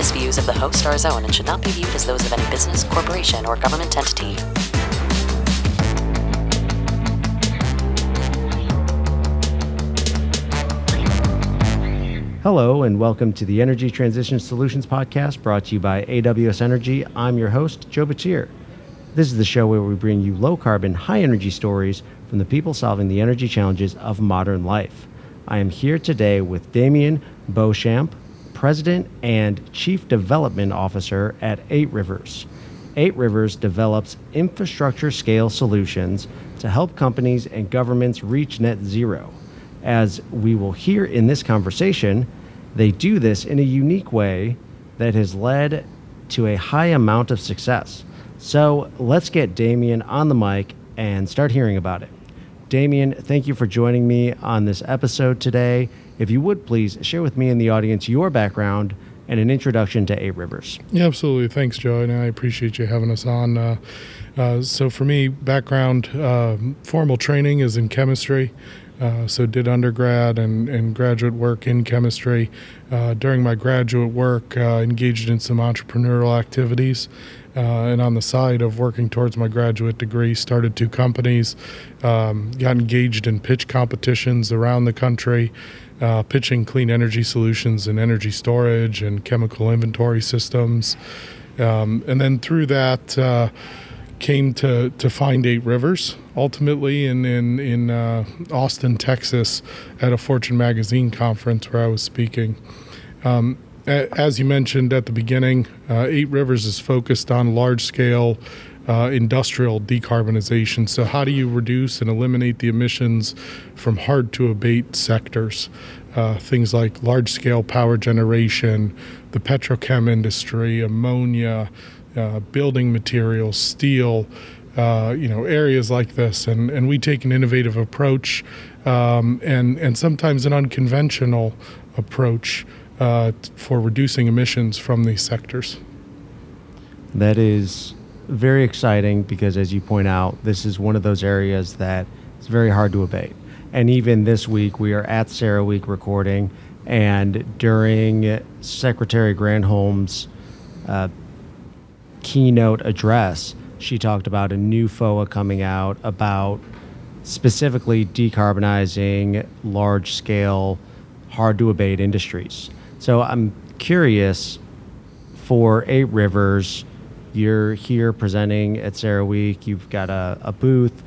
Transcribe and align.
This 0.00 0.12
views 0.12 0.38
of 0.38 0.46
the 0.46 0.54
host 0.54 0.86
are 0.86 0.94
his 0.94 1.04
own 1.04 1.24
and 1.24 1.34
should 1.34 1.44
not 1.44 1.62
be 1.62 1.72
viewed 1.72 1.94
as 1.94 2.06
those 2.06 2.24
of 2.24 2.32
any 2.32 2.50
business, 2.50 2.84
corporation, 2.84 3.44
or 3.44 3.54
government 3.54 3.98
entity. 3.98 4.32
Hello, 12.42 12.84
and 12.84 12.98
welcome 12.98 13.34
to 13.34 13.44
the 13.44 13.60
Energy 13.60 13.90
Transition 13.90 14.40
Solutions 14.40 14.86
Podcast 14.86 15.42
brought 15.42 15.66
to 15.66 15.74
you 15.74 15.80
by 15.80 16.06
AWS 16.06 16.62
Energy. 16.62 17.04
I'm 17.14 17.36
your 17.36 17.50
host, 17.50 17.90
Joe 17.90 18.06
Batir. 18.06 18.48
This 19.14 19.30
is 19.30 19.36
the 19.36 19.44
show 19.44 19.66
where 19.66 19.82
we 19.82 19.96
bring 19.96 20.22
you 20.22 20.34
low 20.34 20.56
carbon, 20.56 20.94
high 20.94 21.20
energy 21.20 21.50
stories 21.50 22.02
from 22.30 22.38
the 22.38 22.46
people 22.46 22.72
solving 22.72 23.08
the 23.08 23.20
energy 23.20 23.48
challenges 23.48 23.96
of 23.96 24.18
modern 24.18 24.64
life. 24.64 25.06
I 25.46 25.58
am 25.58 25.68
here 25.68 25.98
today 25.98 26.40
with 26.40 26.72
Damian 26.72 27.20
Beauchamp, 27.50 28.14
President 28.60 29.08
and 29.22 29.72
Chief 29.72 30.06
Development 30.06 30.70
Officer 30.70 31.34
at 31.40 31.58
Eight 31.70 31.90
Rivers. 31.94 32.44
Eight 32.94 33.16
Rivers 33.16 33.56
develops 33.56 34.18
infrastructure 34.34 35.10
scale 35.10 35.48
solutions 35.48 36.28
to 36.58 36.68
help 36.68 36.94
companies 36.94 37.46
and 37.46 37.70
governments 37.70 38.22
reach 38.22 38.60
net 38.60 38.76
zero. 38.84 39.32
As 39.82 40.20
we 40.30 40.54
will 40.54 40.72
hear 40.72 41.06
in 41.06 41.26
this 41.26 41.42
conversation, 41.42 42.26
they 42.76 42.90
do 42.90 43.18
this 43.18 43.46
in 43.46 43.58
a 43.58 43.62
unique 43.62 44.12
way 44.12 44.58
that 44.98 45.14
has 45.14 45.34
led 45.34 45.86
to 46.28 46.48
a 46.48 46.56
high 46.56 46.88
amount 46.88 47.30
of 47.30 47.40
success. 47.40 48.04
So 48.36 48.90
let's 48.98 49.30
get 49.30 49.54
Damian 49.54 50.02
on 50.02 50.28
the 50.28 50.34
mic 50.34 50.74
and 50.98 51.26
start 51.26 51.50
hearing 51.50 51.78
about 51.78 52.02
it. 52.02 52.10
Damian, 52.68 53.14
thank 53.14 53.46
you 53.46 53.54
for 53.54 53.66
joining 53.66 54.06
me 54.06 54.34
on 54.34 54.66
this 54.66 54.82
episode 54.86 55.40
today. 55.40 55.88
If 56.20 56.30
you 56.30 56.42
would 56.42 56.66
please 56.66 56.98
share 57.00 57.22
with 57.22 57.38
me 57.38 57.48
and 57.48 57.58
the 57.58 57.70
audience 57.70 58.06
your 58.06 58.28
background 58.28 58.94
and 59.26 59.40
an 59.40 59.48
introduction 59.48 60.04
to 60.06 60.22
Eight 60.22 60.36
Rivers. 60.36 60.78
Yeah, 60.92 61.06
absolutely. 61.06 61.48
Thanks, 61.48 61.78
Joe, 61.78 62.00
and 62.00 62.12
I 62.12 62.26
appreciate 62.26 62.78
you 62.78 62.86
having 62.86 63.10
us 63.10 63.24
on. 63.24 63.56
Uh, 63.56 63.76
uh, 64.36 64.60
so, 64.60 64.90
for 64.90 65.06
me, 65.06 65.28
background 65.28 66.08
uh, 66.14 66.58
formal 66.82 67.16
training 67.16 67.60
is 67.60 67.78
in 67.78 67.88
chemistry. 67.88 68.52
Uh, 69.00 69.26
so 69.26 69.46
did 69.46 69.66
undergrad 69.66 70.38
and, 70.38 70.68
and 70.68 70.94
graduate 70.94 71.32
work 71.32 71.66
in 71.66 71.84
chemistry. 71.84 72.50
Uh, 72.90 73.14
during 73.14 73.42
my 73.42 73.54
graduate 73.54 74.12
work, 74.12 74.58
uh, 74.58 74.80
engaged 74.82 75.30
in 75.30 75.40
some 75.40 75.56
entrepreneurial 75.56 76.38
activities 76.38 77.08
and 77.54 78.00
on 78.00 78.14
the 78.14 78.22
side 78.22 78.62
of 78.62 78.78
working 78.78 79.08
towards 79.08 79.36
my 79.36 79.48
graduate 79.48 79.98
degree, 79.98 80.34
started 80.34 80.76
two 80.76 80.88
companies, 80.88 81.56
um, 82.02 82.50
got 82.52 82.76
engaged 82.76 83.26
in 83.26 83.40
pitch 83.40 83.68
competitions 83.68 84.52
around 84.52 84.84
the 84.84 84.92
country, 84.92 85.50
uh, 86.00 86.22
pitching 86.22 86.64
clean 86.64 86.90
energy 86.90 87.22
solutions 87.22 87.86
and 87.86 87.98
energy 87.98 88.30
storage 88.30 89.02
and 89.02 89.24
chemical 89.24 89.70
inventory 89.70 90.22
systems. 90.22 90.96
Um, 91.58 92.02
and 92.06 92.20
then 92.20 92.38
through 92.38 92.66
that, 92.66 93.18
uh, 93.18 93.50
came 94.20 94.54
to, 94.54 94.90
to 94.90 95.10
find 95.10 95.44
Eight 95.46 95.64
Rivers 95.64 96.16
ultimately 96.36 97.06
in, 97.06 97.24
in, 97.24 97.58
in 97.58 97.90
uh, 97.90 98.24
Austin, 98.52 98.96
Texas, 98.96 99.62
at 100.00 100.12
a 100.12 100.18
Fortune 100.18 100.56
magazine 100.56 101.10
conference 101.10 101.72
where 101.72 101.82
I 101.82 101.86
was 101.88 102.02
speaking. 102.02 102.56
Um, 103.24 103.58
as 103.86 104.38
you 104.38 104.44
mentioned 104.44 104.92
at 104.92 105.06
the 105.06 105.12
beginning, 105.12 105.66
uh, 105.88 106.06
Eight 106.08 106.28
Rivers 106.28 106.64
is 106.66 106.78
focused 106.78 107.30
on 107.30 107.54
large 107.54 107.82
scale 107.84 108.38
uh, 108.88 109.10
industrial 109.12 109.80
decarbonization. 109.80 110.88
So, 110.88 111.04
how 111.04 111.24
do 111.24 111.30
you 111.30 111.48
reduce 111.48 112.00
and 112.00 112.10
eliminate 112.10 112.58
the 112.58 112.68
emissions 112.68 113.34
from 113.74 113.96
hard 113.96 114.32
to 114.34 114.50
abate 114.50 114.96
sectors? 114.96 115.68
Uh, 116.16 116.38
things 116.38 116.74
like 116.74 117.02
large 117.02 117.30
scale 117.30 117.62
power 117.62 117.96
generation, 117.96 118.96
the 119.30 119.38
petrochem 119.38 120.08
industry, 120.08 120.80
ammonia, 120.80 121.70
uh, 122.16 122.40
building 122.40 122.92
materials, 122.92 123.56
steel. 123.56 124.26
Uh, 124.76 125.16
you 125.18 125.26
know 125.26 125.44
areas 125.46 125.90
like 125.90 126.14
this, 126.14 126.46
and, 126.46 126.70
and 126.70 126.86
we 126.86 126.96
take 126.96 127.24
an 127.24 127.32
innovative 127.32 127.76
approach 127.76 128.44
um, 128.86 129.40
and 129.42 129.76
and 129.78 129.98
sometimes 129.98 130.46
an 130.46 130.52
unconventional 130.52 131.52
approach 131.96 132.64
uh, 133.00 133.32
for 133.56 133.80
reducing 133.80 134.28
emissions 134.28 134.78
from 134.78 135.02
these 135.02 135.22
sectors. 135.22 135.78
That 137.14 137.36
is 137.36 137.94
very 138.30 138.64
exciting 138.64 139.22
because, 139.22 139.56
as 139.56 139.72
you 139.72 139.80
point 139.80 140.08
out, 140.08 140.42
this 140.44 140.64
is 140.64 140.78
one 140.78 140.96
of 140.96 141.02
those 141.02 141.22
areas 141.22 141.74
that 141.76 142.06
it's 142.38 142.46
very 142.46 142.70
hard 142.70 142.92
to 142.92 143.02
abate. 143.02 143.34
And 143.72 143.90
even 143.90 144.24
this 144.24 144.48
week, 144.48 144.80
we 144.80 144.92
are 144.92 145.04
at 145.04 145.28
CERAWeek 145.28 145.86
recording, 145.86 146.50
and 146.86 147.44
during 147.58 148.44
Secretary 148.60 149.34
Granholm's 149.34 150.28
uh, 150.88 151.08
keynote 152.22 152.84
address, 152.84 153.54
she 153.78 153.98
talked 153.98 154.26
about 154.26 154.52
a 154.52 154.56
new 154.56 154.88
FOA 154.88 155.28
coming 155.28 155.62
out 155.62 155.98
about 156.02 156.60
specifically 157.22 158.06
decarbonizing 158.06 159.46
large 159.62 160.14
scale, 160.14 160.78
hard 161.30 161.58
to 161.58 161.70
abate 161.70 162.00
industries. 162.00 162.70
So 162.98 163.22
I'm 163.22 163.52
curious 163.78 164.58
for 165.34 165.84
Eight 165.86 166.04
Rivers, 166.04 166.84
you're 167.32 167.74
here 167.74 168.12
presenting 168.12 168.78
at 168.78 168.94
CERAWeek. 168.94 169.66
you've 169.66 169.88
got 169.90 170.10
a, 170.10 170.38
a 170.42 170.52
booth. 170.52 171.02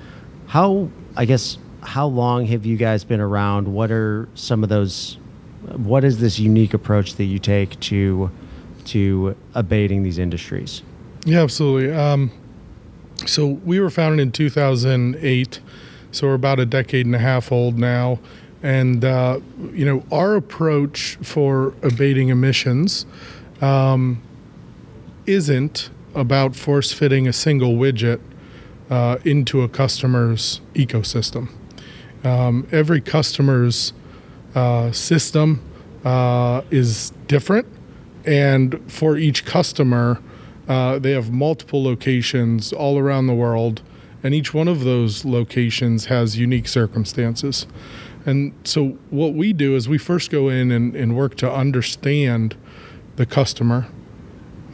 How, 0.48 0.90
I 1.16 1.26
guess, 1.26 1.58
how 1.82 2.08
long 2.08 2.46
have 2.46 2.66
you 2.66 2.78
guys 2.78 3.04
been 3.04 3.20
around? 3.20 3.68
What 3.68 3.92
are 3.92 4.28
some 4.36 4.64
of 4.64 4.70
those, 4.70 5.18
what 5.76 6.04
is 6.04 6.20
this 6.20 6.40
unique 6.40 6.74
approach 6.74 7.16
that 7.16 7.26
you 7.26 7.40
take 7.40 7.80
to, 7.82 8.30
to 8.86 9.36
abating 9.54 10.04
these 10.04 10.18
industries? 10.18 10.82
Yeah, 11.26 11.42
absolutely. 11.42 11.94
Um, 11.94 12.32
so 13.26 13.48
we 13.48 13.80
were 13.80 13.90
founded 13.90 14.20
in 14.20 14.32
2008, 14.32 15.60
so 16.12 16.28
we're 16.28 16.34
about 16.34 16.60
a 16.60 16.66
decade 16.66 17.06
and 17.06 17.16
a 17.16 17.20
half 17.20 17.52
old 17.52 17.78
now. 17.78 18.20
And, 18.62 19.04
uh, 19.04 19.40
you 19.74 19.86
know, 19.86 20.04
our 20.12 20.36
approach 20.36 21.18
for 21.22 21.74
abating 21.82 22.30
emissions 22.30 23.06
um, 23.62 24.22
isn't 25.26 25.90
about 26.16 26.56
force 26.56 26.91
fitting 26.91 27.28
a 27.28 27.34
single 27.34 27.74
widget 27.74 28.19
uh, 28.90 29.18
into 29.24 29.62
a 29.62 29.69
customer's 29.69 30.62
ecosystem. 30.74 31.50
Um, 32.24 32.68
every 32.72 33.01
customer's 33.01 33.94
uh, 34.56 34.91
system 34.91 35.62
uh, 36.06 36.62
is 36.69 37.12
different, 37.28 37.68
and 38.25 38.79
for 38.91 39.18
each 39.18 39.46
customer, 39.46 40.22
uh, 40.68 41.00
they 41.00 41.12
have 41.12 41.31
multiple 41.31 41.84
locations 41.84 42.72
all 42.72 42.97
around 42.97 43.28
the 43.28 43.34
world, 43.34 43.81
and 44.22 44.34
each 44.34 44.53
one 44.53 44.68
of 44.68 44.81
those 44.81 45.25
locations 45.25 46.06
has 46.06 46.38
unique 46.38 46.68
circumstances. 46.68 47.68
And 48.25 48.53
so, 48.63 48.97
what 49.09 49.34
we 49.34 49.51
do 49.51 49.75
is 49.75 49.90
we 49.90 49.97
first 49.97 50.31
go 50.31 50.47
in 50.47 50.72
and, 50.72 50.95
and 50.95 51.16
work 51.16 51.35
to 51.38 51.51
understand 51.51 52.56
the 53.18 53.25
customer, 53.25 53.88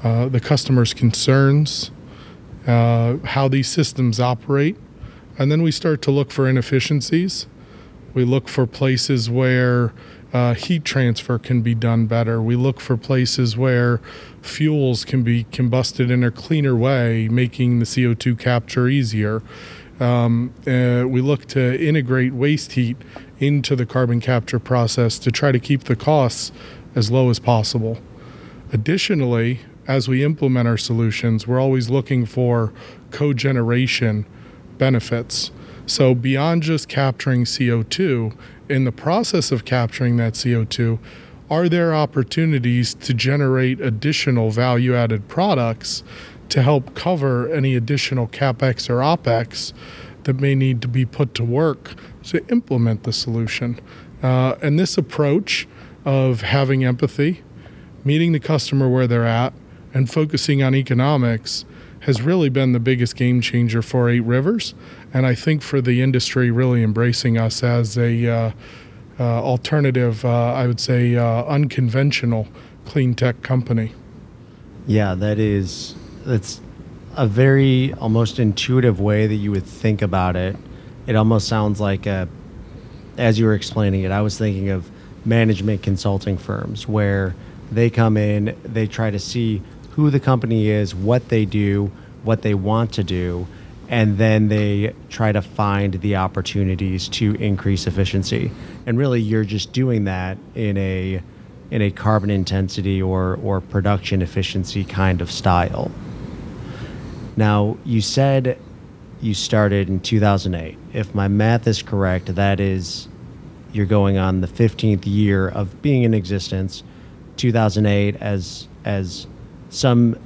uh, 0.04 0.30
the 0.30 0.40
customer's 0.40 0.94
concerns, 0.94 1.92
uh, 2.68 3.18
how 3.26 3.48
these 3.48 3.68
systems 3.68 4.20
operate, 4.20 4.78
and 5.38 5.52
then 5.52 5.62
we 5.62 5.72
start 5.72 6.02
to 6.04 6.12
look 6.12 6.32
for 6.32 6.48
inefficiencies. 6.48 7.48
We 8.14 8.24
look 8.26 8.48
for 8.48 8.66
places 8.66 9.30
where 9.30 9.94
uh, 10.34 10.54
heat 10.54 10.84
transfer 10.84 11.40
can 11.40 11.62
be 11.62 11.74
done 11.74 12.06
better. 12.06 12.42
We 12.42 12.56
look 12.56 12.80
for 12.80 12.98
places 12.98 13.58
where 13.58 14.00
fuels 14.42 15.06
can 15.06 15.24
be 15.24 15.46
combusted 15.46 16.12
in 16.12 16.24
a 16.24 16.32
cleaner 16.32 16.76
way, 16.76 17.28
making 17.30 17.80
the 17.80 17.86
CO2 17.86 18.38
capture 18.38 18.88
easier. 18.88 19.42
Um, 20.00 20.54
uh, 20.66 21.06
we 21.08 21.22
look 21.22 21.46
to 21.48 21.82
integrate 21.86 22.34
waste 22.34 22.74
heat 22.74 22.98
into 23.40 23.76
the 23.76 23.86
carbon 23.86 24.22
capture 24.22 24.60
process 24.60 25.20
to 25.20 25.32
try 25.32 25.52
to 25.52 25.60
keep 25.60 25.86
the 25.86 25.96
costs 25.96 26.52
as 26.96 27.12
low 27.12 27.30
as 27.30 27.40
possible. 27.40 27.98
Additionally, 28.72 29.60
as 29.90 30.08
we 30.08 30.24
implement 30.24 30.68
our 30.68 30.78
solutions, 30.78 31.48
we're 31.48 31.60
always 31.60 31.90
looking 31.90 32.24
for 32.24 32.72
cogeneration 33.10 34.24
benefits. 34.78 35.50
So, 35.88 36.14
beyond 36.14 36.62
just 36.62 36.88
capturing 36.88 37.46
CO2, 37.46 38.38
in 38.70 38.84
the 38.84 38.92
process 38.92 39.52
of 39.52 39.66
capturing 39.66 40.18
that 40.18 40.34
CO2, 40.34 41.00
are 41.50 41.68
there 41.68 41.96
opportunities 41.96 42.94
to 42.94 43.16
generate 43.16 43.82
additional 43.82 44.52
value 44.52 44.96
added 44.96 45.28
products 45.28 46.04
to 46.50 46.62
help 46.62 46.94
cover 46.94 47.52
any 47.52 47.76
additional 47.76 48.28
capex 48.28 48.92
or 48.92 49.00
opex 49.00 49.74
that 50.26 50.40
may 50.40 50.54
need 50.54 50.84
to 50.84 50.88
be 50.88 51.04
put 51.04 51.34
to 51.34 51.44
work 51.44 51.96
to 52.26 52.46
implement 52.50 53.06
the 53.06 53.14
solution? 53.14 53.82
Uh, 54.22 54.54
and 54.62 54.78
this 54.78 55.00
approach 55.00 55.68
of 56.06 56.42
having 56.42 56.86
empathy, 56.86 57.42
meeting 58.04 58.34
the 58.34 58.40
customer 58.40 58.88
where 58.88 59.08
they're 59.08 59.26
at, 59.26 59.52
and 59.94 60.10
focusing 60.10 60.62
on 60.64 60.76
economics 60.76 61.66
has 62.02 62.22
really 62.22 62.50
been 62.50 62.72
the 62.72 62.80
biggest 62.80 63.16
game 63.16 63.42
changer 63.42 63.82
for 63.82 64.10
Eight 64.10 64.22
Rivers, 64.22 64.74
and 65.14 65.26
I 65.26 65.36
think 65.36 65.62
for 65.62 65.82
the 65.82 66.02
industry 66.02 66.50
really 66.50 66.82
embracing 66.82 67.38
us 67.38 67.64
as 67.64 67.98
a 67.98 68.28
uh, 68.28 68.52
uh, 69.20 69.24
alternative, 69.24 70.24
uh, 70.24 70.54
I 70.54 70.66
would 70.66 70.80
say, 70.80 71.16
uh, 71.16 71.44
unconventional 71.44 72.48
clean 72.86 73.16
tech 73.16 73.42
company. 73.42 73.94
Yeah, 74.88 75.14
that 75.16 75.40
is 75.40 75.96
that's 76.26 76.62
a 77.16 77.28
very 77.28 77.94
almost 77.96 78.40
intuitive 78.40 79.00
way 79.02 79.28
that 79.28 79.36
you 79.36 79.52
would 79.52 79.66
think 79.66 80.02
about 80.02 80.36
it. 80.36 80.56
It 81.06 81.16
almost 81.16 81.48
sounds 81.48 81.82
like 81.82 82.06
a, 82.06 82.30
as 83.18 83.38
you 83.38 83.46
were 83.46 83.56
explaining 83.56 84.04
it, 84.04 84.12
I 84.12 84.22
was 84.22 84.38
thinking 84.38 84.70
of 84.70 84.90
management 85.26 85.84
consulting 85.84 86.38
firms 86.38 86.88
where 86.88 87.36
they 87.72 87.90
come 87.90 88.16
in, 88.16 88.58
they 88.64 88.88
try 88.88 89.12
to 89.12 89.20
see 89.20 89.62
who 90.00 90.10
the 90.10 90.20
company 90.20 90.70
is, 90.70 90.96
what 90.96 91.28
they 91.28 91.46
do, 91.46 91.92
what 92.24 92.42
they 92.42 92.54
want 92.54 92.94
to 92.94 93.04
do, 93.04 93.46
and 93.90 94.18
then 94.18 94.48
they 94.48 94.94
try 95.10 95.32
to 95.32 95.42
find 95.42 95.96
the 95.96 96.16
opportunities 96.16 97.10
to 97.10 97.36
increase 97.36 97.86
efficiency. 97.86 98.50
And 98.86 98.98
really, 98.98 99.20
you're 99.20 99.44
just 99.44 99.74
doing 99.74 100.06
that 100.06 100.38
in 100.56 100.78
a 100.78 101.22
in 101.72 101.82
a 101.82 101.92
carbon 101.92 102.30
intensity 102.30 103.02
or 103.02 103.40
or 103.44 103.60
production 103.60 104.22
efficiency 104.22 104.86
kind 104.86 105.22
of 105.22 105.30
style. 105.30 105.92
Now, 107.36 107.78
you 107.84 108.02
said 108.02 108.58
you 109.22 109.34
started 109.34 109.90
in 109.90 110.00
2008. 110.00 110.78
If 110.94 111.14
my 111.14 111.28
math 111.28 111.68
is 111.68 111.82
correct, 111.82 112.36
that 112.36 112.60
is 112.60 113.10
you're 113.74 113.86
going 113.86 114.18
on 114.18 114.42
the 114.42 114.48
15th 114.48 115.04
year 115.06 115.50
of 115.50 115.82
being 115.82 116.04
in 116.04 116.14
existence. 116.14 116.84
2008 117.36 118.16
as 118.18 118.68
as 118.86 119.28
some 119.70 120.18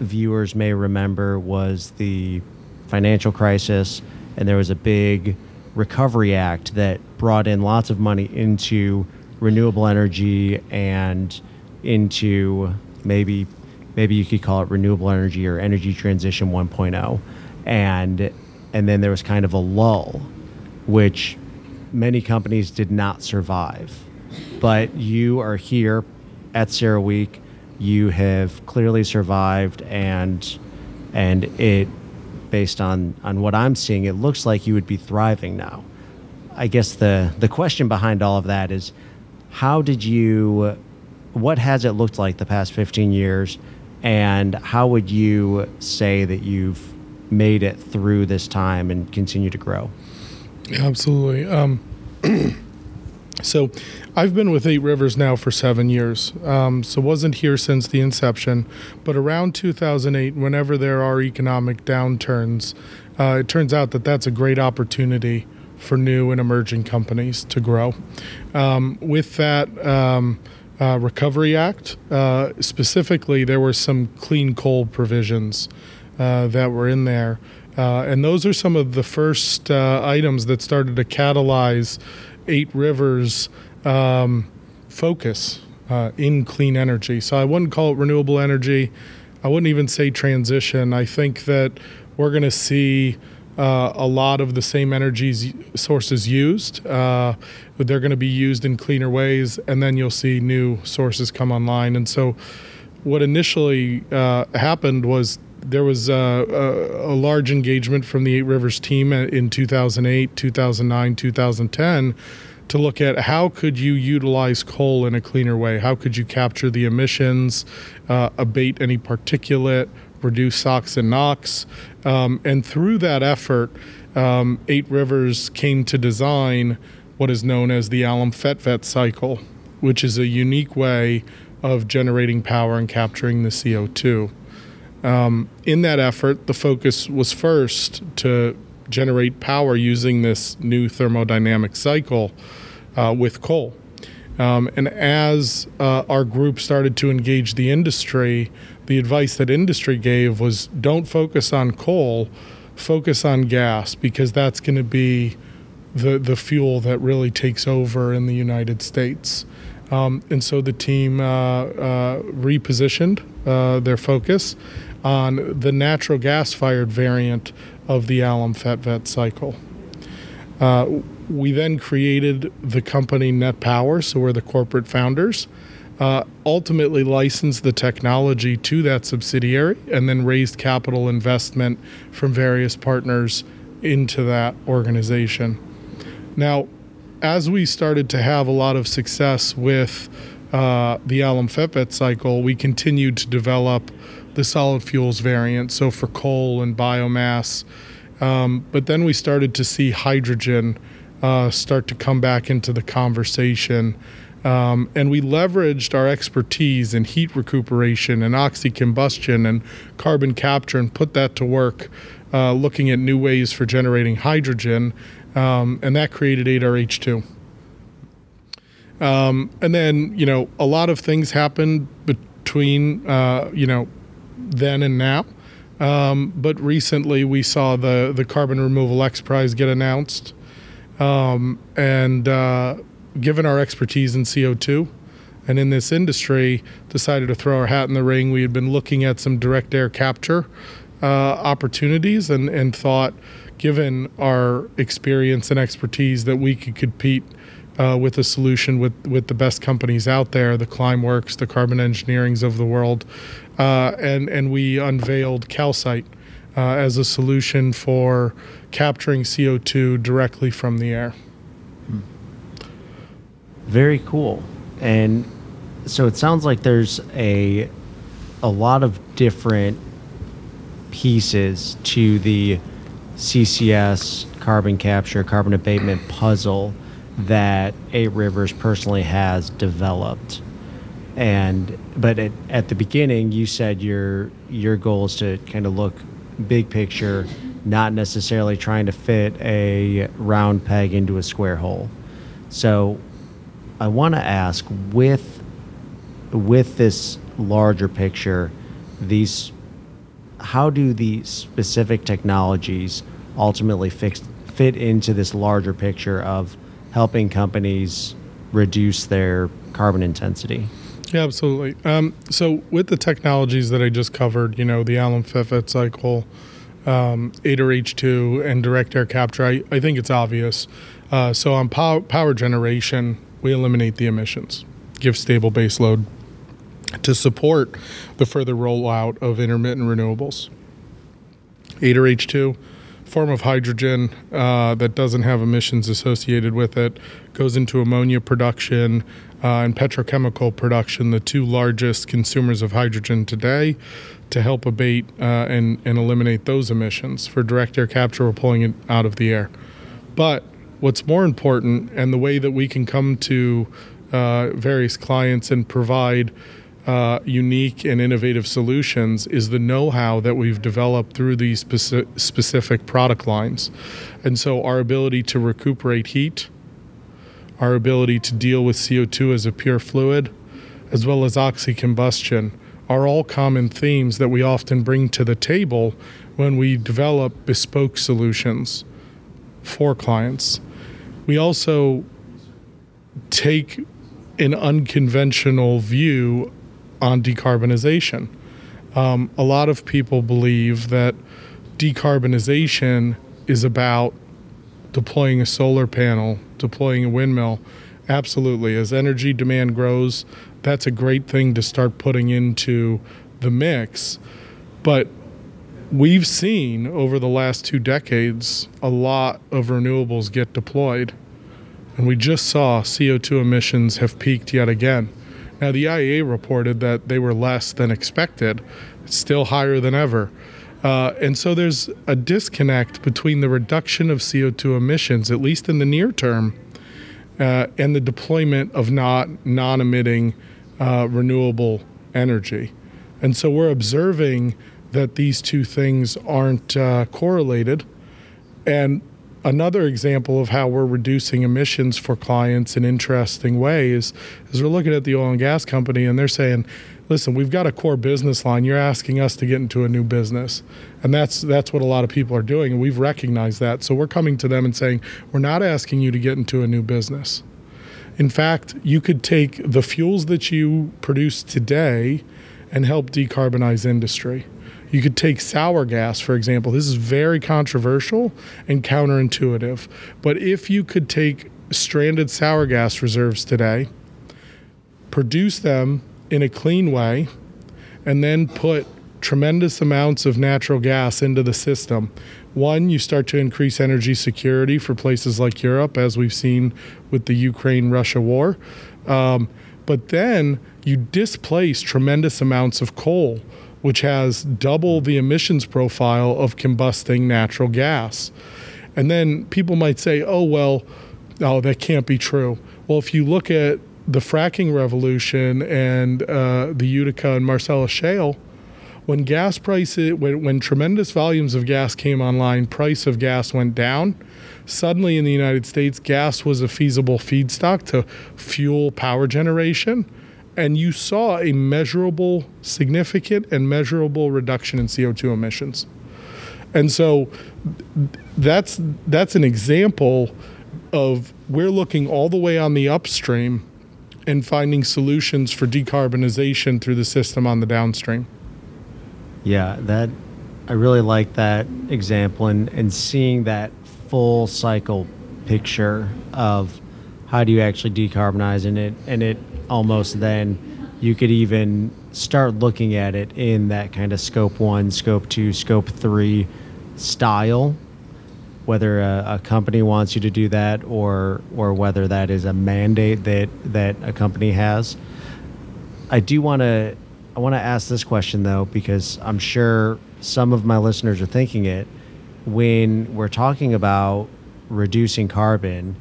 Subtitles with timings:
[0.00, 2.40] viewers may remember was the
[2.88, 4.02] financial crisis,
[4.36, 5.36] and there was a big
[5.74, 9.06] recovery act that brought in lots of money into
[9.40, 11.40] renewable energy and
[11.82, 12.72] into
[13.04, 13.46] maybe
[13.96, 17.20] maybe you could call it renewable energy or energy transition 1.0
[17.66, 18.32] and
[18.72, 20.20] and then there was kind of a lull
[20.86, 21.36] which
[21.92, 24.04] many companies did not survive.
[24.60, 26.04] But you are here
[26.54, 27.40] at CERAWeek
[27.82, 30.58] you have clearly survived and
[31.12, 31.88] and it
[32.50, 35.84] based on on what I'm seeing it looks like you would be thriving now.
[36.54, 38.92] I guess the the question behind all of that is
[39.50, 40.76] how did you
[41.32, 43.58] what has it looked like the past 15 years
[44.02, 46.92] and how would you say that you've
[47.32, 49.90] made it through this time and continue to grow?
[50.72, 51.46] Absolutely.
[51.46, 51.80] Um,
[53.42, 53.70] so
[54.16, 56.32] I've been with Eight Rivers now for seven years.
[56.44, 58.66] Um, so wasn't here since the inception,
[59.04, 62.74] but around 2008, whenever there are economic downturns,
[63.18, 65.46] uh, it turns out that that's a great opportunity
[65.76, 67.94] for new and emerging companies to grow.
[68.54, 70.38] Um, with that um,
[70.80, 75.68] uh, Recovery Act, uh, specifically, there were some clean coal provisions
[76.18, 77.40] uh, that were in there.
[77.76, 81.98] Uh, and those are some of the first uh, items that started to catalyze
[82.48, 83.48] Eight Rivers
[83.84, 84.50] um,
[84.88, 87.20] focus uh, in clean energy.
[87.20, 88.90] So I wouldn't call it renewable energy.
[89.44, 90.92] I wouldn't even say transition.
[90.92, 91.72] I think that
[92.16, 93.18] we're going to see
[93.58, 96.86] uh, a lot of the same energy sources used.
[96.86, 97.34] Uh,
[97.78, 101.52] they're going to be used in cleaner ways, and then you'll see new sources come
[101.52, 101.96] online.
[101.96, 102.36] And so,
[103.04, 108.42] what initially uh, happened was there was a, a, a, large engagement from the Eight
[108.42, 112.14] Rivers team in 2008, 2009, 2010
[112.68, 115.78] to look at how could you utilize coal in a cleaner way?
[115.78, 117.66] How could you capture the emissions,
[118.08, 119.88] uh, abate any particulate,
[120.22, 121.66] reduce SOx and NOx?
[122.04, 123.70] Um, and through that effort,
[124.14, 126.78] um, Eight Rivers came to design
[127.18, 129.40] what is known as the Allam-Fetvedt cycle,
[129.80, 131.24] which is a unique way
[131.62, 134.30] of generating power and capturing the CO2.
[135.02, 138.56] Um, in that effort, the focus was first to
[138.88, 142.30] generate power using this new thermodynamic cycle
[142.96, 143.74] uh, with coal.
[144.38, 148.50] Um, and as uh, our group started to engage the industry,
[148.86, 152.28] the advice that industry gave was don't focus on coal,
[152.74, 155.36] focus on gas, because that's going to be
[155.94, 159.44] the, the fuel that really takes over in the United States.
[159.90, 164.56] Um, and so the team uh, uh repositioned uh, their focus
[165.04, 167.52] on the natural gas fired variant
[167.88, 169.54] of the Allam-Fetvedt cycle.
[170.60, 175.48] Uh, we then created the company Net Power, so we're the corporate founders.
[175.98, 181.78] Uh, ultimately licensed the technology to that subsidiary and then raised capital investment
[182.10, 183.44] from various partners
[183.82, 185.58] into that organization.
[186.36, 186.66] Now,
[187.20, 190.08] as we started to have a lot of success with
[190.52, 193.90] uh, the Allam-Fetvedt cycle, we continued to develop
[194.34, 197.64] the solid fuels variant, so for coal and biomass.
[198.20, 200.78] Um, but then we started to see hydrogen
[201.22, 203.96] uh, start to come back into the conversation.
[204.44, 209.62] Um, and we leveraged our expertise in heat recuperation and oxycombustion and
[209.98, 211.88] carbon capture and put that to work,
[212.32, 214.92] uh, looking at new ways for generating hydrogen.
[215.34, 217.24] Um, and that created 8RH2.
[219.00, 223.88] Um, and then, you know, a lot of things happened between, uh, you know,
[224.50, 225.24] then and now.
[225.80, 230.32] Um, but recently we saw the, the Carbon Removal X Prize get announced.
[231.00, 232.76] Um, and uh,
[233.20, 234.88] given our expertise in CO2
[235.48, 238.30] and in this industry, decided to throw our hat in the ring.
[238.30, 240.46] We had been looking at some direct air capture
[241.02, 243.12] uh, opportunities and, and thought,
[243.58, 247.24] given our experience and expertise, that we could compete
[247.78, 251.78] uh, with a solution with, with the best companies out there, the Climeworks, the Carbon
[251.78, 253.04] Engineerings of the world,
[253.58, 256.06] uh, and and we unveiled Calcite
[256.56, 258.34] uh, as a solution for
[258.70, 261.14] capturing CO2 directly from the air.
[263.66, 264.42] Very cool.
[264.80, 265.24] And
[265.86, 267.68] so it sounds like there's a
[268.42, 269.78] a lot of different
[270.90, 272.58] pieces to the
[273.16, 276.74] CCS carbon capture, carbon abatement puzzle
[277.18, 280.42] that Eight Rivers personally has developed.
[281.14, 285.74] And but at, at the beginning, you said your your goal is to kind of
[285.74, 285.94] look
[286.48, 287.26] big picture,
[287.64, 291.90] not necessarily trying to fit a round peg into a square hole.
[292.48, 292.98] So
[293.80, 295.42] I want to ask with
[296.32, 298.50] with this larger picture,
[299.00, 299.52] these
[300.40, 303.02] how do the specific technologies
[303.36, 306.56] ultimately fix, fit into this larger picture of
[306.90, 308.14] helping companies
[308.50, 310.68] reduce their carbon intensity?
[311.12, 311.76] Yeah, absolutely.
[311.84, 316.24] Um, so with the technologies that I just covered, you know, the Allam-Fetvedt cycle,
[316.86, 320.66] um, H2, and direct air capture, I, I think it's obvious.
[321.10, 324.64] Uh, so on power, power generation, we eliminate the emissions,
[325.00, 326.06] give stable base load
[327.02, 327.76] to support
[328.16, 330.48] the further rollout of intermittent renewables.
[331.80, 332.56] 8RH2,
[333.12, 336.98] form of hydrogen uh, that doesn't have emissions associated with it,
[337.34, 339.04] goes into ammonia production
[339.44, 343.76] uh, and petrochemical production, the two largest consumers of hydrogen today,
[344.30, 347.26] to help abate uh, and, and eliminate those emissions.
[347.26, 349.50] For direct air capture, we're pulling it out of the air.
[350.16, 350.42] But
[350.80, 353.66] what's more important, and the way that we can come to
[354.10, 356.32] uh, various clients and provide
[356.86, 362.06] uh, unique and innovative solutions is the know how that we've developed through these speci-
[362.18, 363.70] specific product lines.
[364.24, 366.48] And so, our ability to recuperate heat,
[367.60, 370.34] our ability to deal with CO2 as a pure fluid,
[370.90, 372.52] as well as oxycombustion,
[372.88, 375.94] are all common themes that we often bring to the table
[376.36, 378.84] when we develop bespoke solutions
[379.62, 380.60] for clients.
[381.26, 382.04] We also
[383.30, 383.86] take
[384.38, 386.50] an unconventional view
[387.02, 388.28] on decarbonization.
[388.94, 391.14] Um, a lot of people believe that
[391.76, 393.16] decarbonization
[393.46, 394.14] is about
[394.92, 397.60] deploying a solar panel, deploying a windmill.
[398.08, 398.76] Absolutely.
[398.76, 400.24] As energy demand grows,
[400.62, 403.00] that's a great thing to start putting into
[403.40, 404.18] the mix.
[404.82, 405.08] But
[405.90, 411.14] we've seen over the last two decades a lot of renewables get deployed.
[411.96, 415.10] And we just saw CO2 emissions have peaked yet again.
[415.62, 418.60] Now, the IEA reported that they were less than expected,
[419.06, 420.28] still higher than ever.
[420.82, 425.78] Uh, and so there's a disconnect between the reduction of CO2 emissions, at least in
[425.78, 426.58] the near term,
[427.38, 430.34] uh, and the deployment of not non-emitting
[430.80, 431.80] uh, renewable
[432.12, 432.72] energy.
[433.20, 434.56] And so we're observing
[434.90, 437.84] that these two things aren't uh, correlated.
[438.66, 439.00] And
[439.44, 444.12] another example of how we're reducing emissions for clients in interesting ways
[444.50, 446.64] is we're looking at the oil and gas company and they're saying,
[447.08, 448.64] listen, we've got a core business line.
[448.64, 450.62] You're asking us to get into a new business.
[451.02, 452.72] And that's that's what a lot of people are doing.
[452.72, 453.82] And we've recognized that.
[453.82, 455.00] So we're coming to them and saying,
[455.32, 457.42] we're not asking you to get into a new business.
[458.18, 462.22] In fact, you could take the fuels that you produce today
[462.70, 464.46] and help decarbonize industry.
[464.92, 466.70] You could take sour gas, for example.
[466.70, 468.30] This is very controversial
[468.68, 469.88] and counterintuitive.
[470.20, 473.88] But if you could take stranded sour gas reserves today,
[475.10, 477.26] produce them in a clean way,
[478.04, 478.86] and then put
[479.22, 482.12] tremendous amounts of natural gas into the system.
[482.52, 486.74] One, you start to increase energy security for places like Europe, as we've seen
[487.10, 488.58] with the Ukraine Russia war.
[489.06, 489.48] Um,
[489.86, 493.40] but then you displace tremendous amounts of coal
[493.82, 498.32] which has double the emissions profile of combusting natural gas.
[498.96, 500.82] And then people might say, oh, well,
[501.40, 502.58] oh, that can't be true.
[502.86, 508.36] Well, if you look at the fracking revolution and uh, the Utica and Marcellus shale,
[509.06, 513.74] when gas prices, when, when tremendous volumes of gas came online, price of gas went
[513.74, 514.16] down.
[514.64, 518.04] Suddenly in the United States, gas was a feasible feedstock to
[518.36, 520.08] fuel power generation.
[520.56, 525.86] And you saw a measurable, significant, and measurable reduction in CO2 emissions.
[526.74, 527.28] And so
[528.36, 530.34] that's that's an example
[530.92, 533.66] of we're looking all the way on the upstream
[534.26, 538.26] and finding solutions for decarbonization through the system on the downstream.
[539.44, 540.08] Yeah, that
[540.68, 543.72] I really like that example and, and seeing that
[544.08, 545.06] full cycle
[545.46, 546.80] picture of
[547.26, 549.36] how do you actually decarbonize and it and it
[549.68, 550.58] almost then
[551.00, 555.52] you could even start looking at it in that kind of scope one, scope two,
[555.52, 556.46] scope three
[556.96, 557.74] style
[558.64, 562.52] whether a, a, company wants you to do that or or whether that is a
[562.52, 564.96] mandate that that a company has.
[566.10, 566.96] I do want to
[567.36, 571.26] I want to ask this question though because I'm sure some of my listeners are
[571.26, 571.86] thinking it
[572.46, 574.28] when we're talking about
[574.68, 575.96] reducing carbon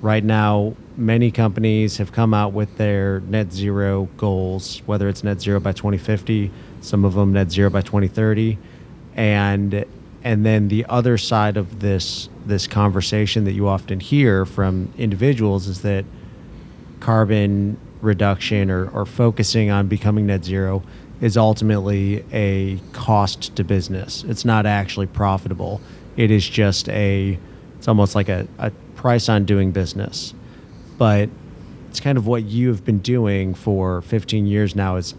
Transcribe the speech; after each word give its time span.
right 0.00 0.22
now 0.22 0.74
many 0.96 1.30
companies 1.30 1.96
have 1.96 2.12
come 2.12 2.32
out 2.32 2.52
with 2.52 2.76
their 2.76 3.20
net 3.20 3.52
zero 3.52 4.08
goals 4.16 4.82
whether 4.86 5.08
it's 5.08 5.24
net 5.24 5.40
zero 5.40 5.58
by 5.58 5.72
2050 5.72 6.50
some 6.80 7.04
of 7.04 7.14
them 7.14 7.32
net 7.32 7.50
zero 7.50 7.68
by 7.68 7.80
2030 7.80 8.56
and 9.16 9.84
and 10.22 10.46
then 10.46 10.68
the 10.68 10.86
other 10.88 11.18
side 11.18 11.56
of 11.56 11.80
this 11.80 12.28
this 12.46 12.66
conversation 12.66 13.44
that 13.44 13.52
you 13.52 13.68
often 13.68 14.00
hear 14.00 14.44
from 14.44 14.92
individuals 14.96 15.66
is 15.66 15.82
that 15.82 16.04
carbon 17.00 17.76
reduction 18.00 18.70
or, 18.70 18.88
or 18.90 19.04
focusing 19.04 19.70
on 19.70 19.88
becoming 19.88 20.26
net 20.26 20.44
zero 20.44 20.82
is 21.20 21.36
ultimately 21.36 22.24
a 22.32 22.78
cost 22.92 23.54
to 23.56 23.64
business. 23.64 24.24
It's 24.24 24.44
not 24.44 24.66
actually 24.66 25.06
profitable. 25.06 25.80
It 26.16 26.30
is 26.30 26.48
just 26.48 26.88
a 26.88 27.38
it's 27.78 27.88
almost 27.88 28.14
like 28.14 28.28
a, 28.28 28.46
a 28.58 28.70
price 28.94 29.28
on 29.28 29.44
doing 29.44 29.72
business. 29.72 30.34
But 30.98 31.28
it's 31.88 32.00
kind 32.00 32.18
of 32.18 32.26
what 32.26 32.44
you've 32.44 32.84
been 32.84 32.98
doing 32.98 33.54
for 33.54 34.02
15 34.02 34.46
years 34.46 34.74
now 34.74 34.96
is 34.96 35.14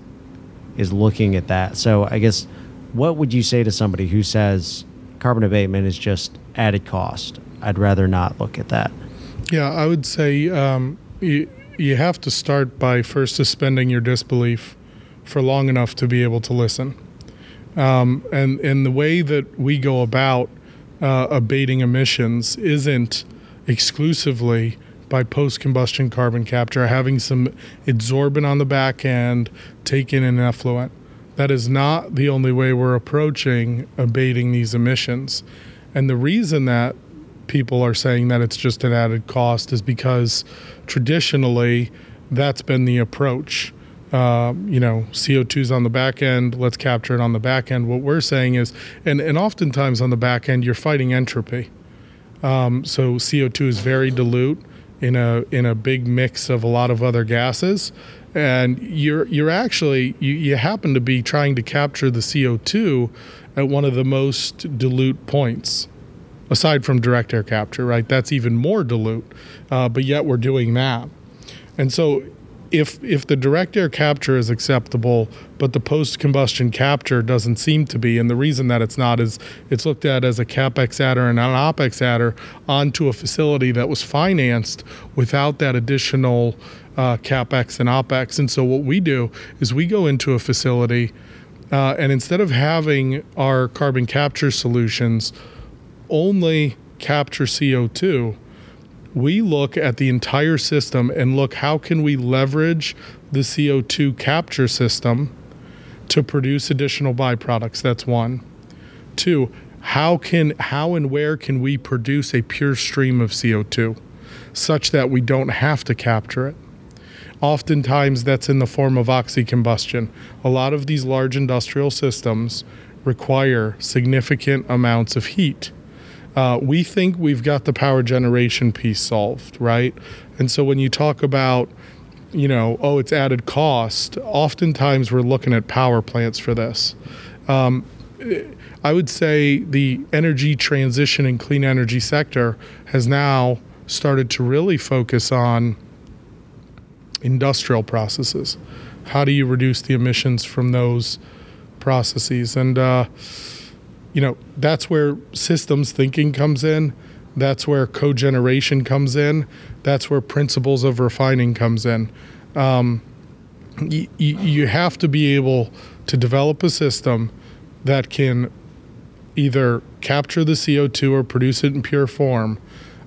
is 0.77 0.91
looking 0.91 1.35
at 1.35 1.47
that. 1.47 1.77
So 1.77 2.05
I 2.11 2.19
guess 2.19 2.47
what 2.91 3.15
would 3.15 3.33
you 3.33 3.43
say 3.43 3.63
to 3.63 3.71
somebody 3.71 4.07
who 4.07 4.23
says 4.23 4.83
carbon 5.19 5.43
abatement 5.43 5.87
is 5.87 5.97
just 5.97 6.37
added 6.55 6.85
cost. 6.85 7.39
I'd 7.61 7.79
rather 7.79 8.07
not 8.07 8.39
look 8.39 8.59
at 8.59 8.69
that. 8.69 8.91
Yeah, 9.51 9.71
I 9.71 9.87
would 9.87 10.05
say 10.05 10.49
um, 10.49 10.99
you, 11.19 11.49
you 11.77 11.95
have 11.95 12.21
to 12.21 12.31
start 12.31 12.77
by 12.77 13.01
first 13.01 13.35
suspending 13.35 13.89
your 13.89 14.01
disbelief 14.01 14.75
for 15.23 15.41
long 15.41 15.67
enough 15.67 15.95
to 15.95 16.07
be 16.07 16.21
able 16.21 16.41
to 16.41 16.53
listen. 16.53 16.95
Um, 17.75 18.23
and, 18.31 18.59
and 18.59 18.85
the 18.85 18.91
way 18.91 19.23
that 19.23 19.59
we 19.59 19.79
go 19.79 20.03
about 20.03 20.49
uh, 21.01 21.27
abating 21.29 21.81
emissions 21.81 22.55
isn't 22.57 23.25
exclusively 23.67 24.77
by 25.09 25.23
post 25.23 25.59
combustion 25.59 26.09
carbon 26.09 26.45
capture, 26.45 26.87
having 26.87 27.19
some 27.19 27.53
adsorbent 27.85 28.47
on 28.47 28.57
the 28.57 28.65
back 28.65 29.05
end, 29.05 29.49
take 29.83 30.13
in 30.13 30.23
an 30.23 30.39
effluent. 30.39 30.91
That 31.35 31.51
is 31.51 31.67
not 31.67 32.15
the 32.15 32.29
only 32.29 32.51
way 32.51 32.73
we're 32.73 32.95
approaching 32.95 33.87
abating 33.97 34.51
these 34.51 34.73
emissions. 34.73 35.43
And 35.93 36.09
the 36.09 36.15
reason 36.15 36.65
that 36.65 36.95
people 37.47 37.81
are 37.81 37.93
saying 37.93 38.29
that 38.29 38.41
it's 38.41 38.57
just 38.57 38.83
an 38.83 38.93
added 38.93 39.27
cost 39.27 39.71
is 39.71 39.81
because 39.81 40.43
traditionally 40.87 41.91
that's 42.31 42.61
been 42.61 42.85
the 42.85 42.97
approach. 42.97 43.73
Uh, 44.11 44.53
you 44.65 44.79
know, 44.79 45.05
CO2 45.11 45.57
is 45.57 45.71
on 45.71 45.83
the 45.83 45.89
back 45.89 46.21
end, 46.21 46.57
let's 46.57 46.77
capture 46.77 47.15
it 47.15 47.21
on 47.21 47.33
the 47.33 47.39
back 47.39 47.71
end. 47.71 47.87
What 47.87 48.01
we're 48.01 48.21
saying 48.21 48.55
is, 48.55 48.71
and, 49.03 49.19
and 49.19 49.37
oftentimes 49.37 49.99
on 49.99 50.09
the 50.09 50.17
back 50.17 50.47
end, 50.47 50.63
you're 50.63 50.73
fighting 50.73 51.13
entropy. 51.13 51.69
Um, 52.43 52.85
so 52.85 53.15
CO2 53.15 53.67
is 53.67 53.79
very 53.79 54.11
dilute 54.11 54.61
in 55.01 55.15
a 55.15 55.43
in 55.51 55.65
a 55.65 55.75
big 55.75 56.07
mix 56.07 56.49
of 56.49 56.63
a 56.63 56.67
lot 56.67 56.89
of 56.91 57.03
other 57.03 57.23
gases. 57.23 57.91
And 58.33 58.81
you're 58.81 59.27
you're 59.27 59.49
actually 59.49 60.15
you, 60.19 60.33
you 60.33 60.55
happen 60.57 60.93
to 60.93 60.99
be 60.99 61.21
trying 61.21 61.55
to 61.55 61.61
capture 61.61 62.11
the 62.11 62.19
CO2 62.19 63.09
at 63.55 63.67
one 63.69 63.85
of 63.85 63.93
the 63.95 64.03
most 64.03 64.77
dilute 64.77 65.25
points 65.25 65.87
aside 66.49 66.85
from 66.85 67.01
direct 67.01 67.33
air 67.33 67.43
capture 67.43 67.85
right? 67.85 68.07
That's 68.07 68.31
even 68.31 68.55
more 68.55 68.83
dilute 68.83 69.31
uh, 69.71 69.89
but 69.89 70.03
yet 70.03 70.25
we're 70.25 70.37
doing 70.37 70.73
that. 70.73 71.07
And 71.77 71.91
so 71.91 72.23
if 72.79 73.03
if 73.03 73.27
the 73.27 73.35
direct 73.35 73.75
air 73.77 73.89
capture 73.89 74.37
is 74.37 74.49
acceptable 74.49 75.27
but 75.57 75.73
the 75.73 75.79
post 75.79 76.19
combustion 76.19 76.71
capture 76.71 77.21
doesn't 77.21 77.57
seem 77.57 77.85
to 77.85 77.97
be 77.97 78.17
and 78.17 78.29
the 78.29 78.35
reason 78.35 78.67
that 78.67 78.81
it's 78.81 78.97
not 78.97 79.19
is 79.19 79.39
it's 79.69 79.85
looked 79.85 80.05
at 80.05 80.23
as 80.23 80.39
a 80.39 80.45
capex 80.45 80.99
adder 80.99 81.29
and 81.29 81.39
an 81.39 81.55
opex 81.55 82.01
adder 82.01 82.35
onto 82.67 83.07
a 83.07 83.13
facility 83.13 83.71
that 83.71 83.89
was 83.89 84.01
financed 84.01 84.83
without 85.15 85.59
that 85.59 85.75
additional 85.75 86.55
uh, 86.97 87.17
capex 87.17 87.79
and 87.79 87.89
opex. 87.89 88.39
And 88.39 88.49
so 88.49 88.63
what 88.63 88.83
we 88.83 88.99
do 88.99 89.31
is 89.59 89.73
we 89.73 89.85
go 89.85 90.07
into 90.07 90.33
a 90.33 90.39
facility, 90.39 91.11
uh, 91.71 91.95
and 91.97 92.11
instead 92.11 92.41
of 92.41 92.51
having 92.51 93.23
our 93.35 93.67
carbon 93.67 94.05
capture 94.05 94.51
solutions 94.51 95.33
only 96.09 96.77
capture 96.99 97.45
CO2, 97.45 98.35
we 99.15 99.41
look 99.41 99.77
at 99.77 99.97
the 99.97 100.09
entire 100.09 100.57
system 100.57 101.09
and 101.09 101.35
look 101.35 101.55
how 101.55 101.77
can 101.77 102.03
we 102.03 102.17
leverage 102.17 102.95
the 103.31 103.39
CO2 103.39 104.17
capture 104.19 104.67
system 104.67 105.33
to 106.09 106.21
produce 106.21 106.69
additional 106.69 107.13
byproducts. 107.13 107.81
That's 107.81 108.05
one. 108.05 108.43
Two, 109.15 109.51
how 109.79 110.17
can 110.17 110.53
how 110.59 110.95
and 110.95 111.09
where 111.09 111.37
can 111.37 111.61
we 111.61 111.77
produce 111.77 112.33
a 112.33 112.41
pure 112.41 112.75
stream 112.75 113.21
of 113.21 113.31
CO2 113.31 113.97
such 114.53 114.91
that 114.91 115.09
we 115.09 115.21
don't 115.21 115.49
have 115.49 115.83
to 115.85 115.95
capture 115.95 116.49
it? 116.49 116.55
Oftentimes, 117.41 118.23
that's 118.23 118.49
in 118.49 118.59
the 118.59 118.65
form 118.65 118.97
of 118.97 119.07
oxycombustion. 119.07 120.09
A 120.43 120.49
lot 120.49 120.73
of 120.73 120.87
these 120.87 121.05
large 121.05 121.37
industrial 121.37 121.91
systems 121.91 122.63
require 123.03 123.75
significant 123.79 124.65
amounts 124.69 125.15
of 125.15 125.27
heat. 125.27 125.71
Uh, 126.35 126.59
we 126.61 126.83
think 126.83 127.17
we've 127.17 127.43
got 127.43 127.65
the 127.65 127.73
power 127.73 128.03
generation 128.03 128.71
piece 128.71 128.99
solved, 128.99 129.59
right? 129.59 129.93
And 130.37 130.51
so 130.51 130.63
when 130.63 130.79
you 130.79 130.89
talk 130.89 131.23
about, 131.23 131.69
you 132.31 132.47
know, 132.47 132.77
oh, 132.81 132.99
it's 132.99 133.13
added 133.13 133.45
cost, 133.45 134.17
oftentimes 134.17 135.11
we're 135.11 135.21
looking 135.21 135.53
at 135.53 135.67
power 135.67 136.01
plants 136.01 136.37
for 136.37 136.53
this. 136.53 136.95
Um, 137.47 137.85
I 138.83 138.91
would 138.91 139.09
say 139.09 139.59
the 139.59 140.01
energy 140.11 140.55
transition 140.55 141.25
and 141.25 141.39
clean 141.39 141.63
energy 141.63 141.99
sector 141.99 142.57
has 142.85 143.07
now 143.07 143.59
started 143.87 144.29
to 144.31 144.43
really 144.43 144.77
focus 144.77 145.31
on 145.31 145.77
industrial 147.21 147.83
processes. 147.83 148.57
How 149.05 149.23
do 149.23 149.31
you 149.31 149.45
reduce 149.45 149.81
the 149.81 149.93
emissions 149.93 150.43
from 150.43 150.71
those 150.71 151.17
processes? 151.79 152.57
And, 152.57 152.77
uh, 152.77 153.05
you 154.15 154.21
know, 154.21 154.37
that's 154.55 154.89
where 154.89 155.17
systems 155.33 155.91
thinking 155.91 156.31
comes 156.31 156.63
in. 156.63 156.93
That's 157.35 157.67
where 157.67 157.85
cogeneration 157.85 158.85
comes 158.85 159.17
in. 159.17 159.45
That's 159.83 160.09
where 160.09 160.21
principles 160.21 160.85
of 160.85 161.01
refining 161.01 161.53
comes 161.53 161.85
in. 161.85 162.09
Um, 162.55 163.01
y- 163.77 164.07
y- 164.17 164.39
you 164.39 164.67
have 164.67 164.97
to 164.99 165.09
be 165.09 165.35
able 165.35 165.69
to 166.07 166.15
develop 166.15 166.63
a 166.63 166.69
system 166.69 167.29
that 167.83 168.09
can 168.09 168.49
either 169.35 169.83
capture 169.99 170.45
the 170.45 170.53
CO2 170.53 171.11
or 171.11 171.21
produce 171.21 171.65
it 171.65 171.73
in 171.73 171.81
pure 171.81 172.07
form 172.07 172.57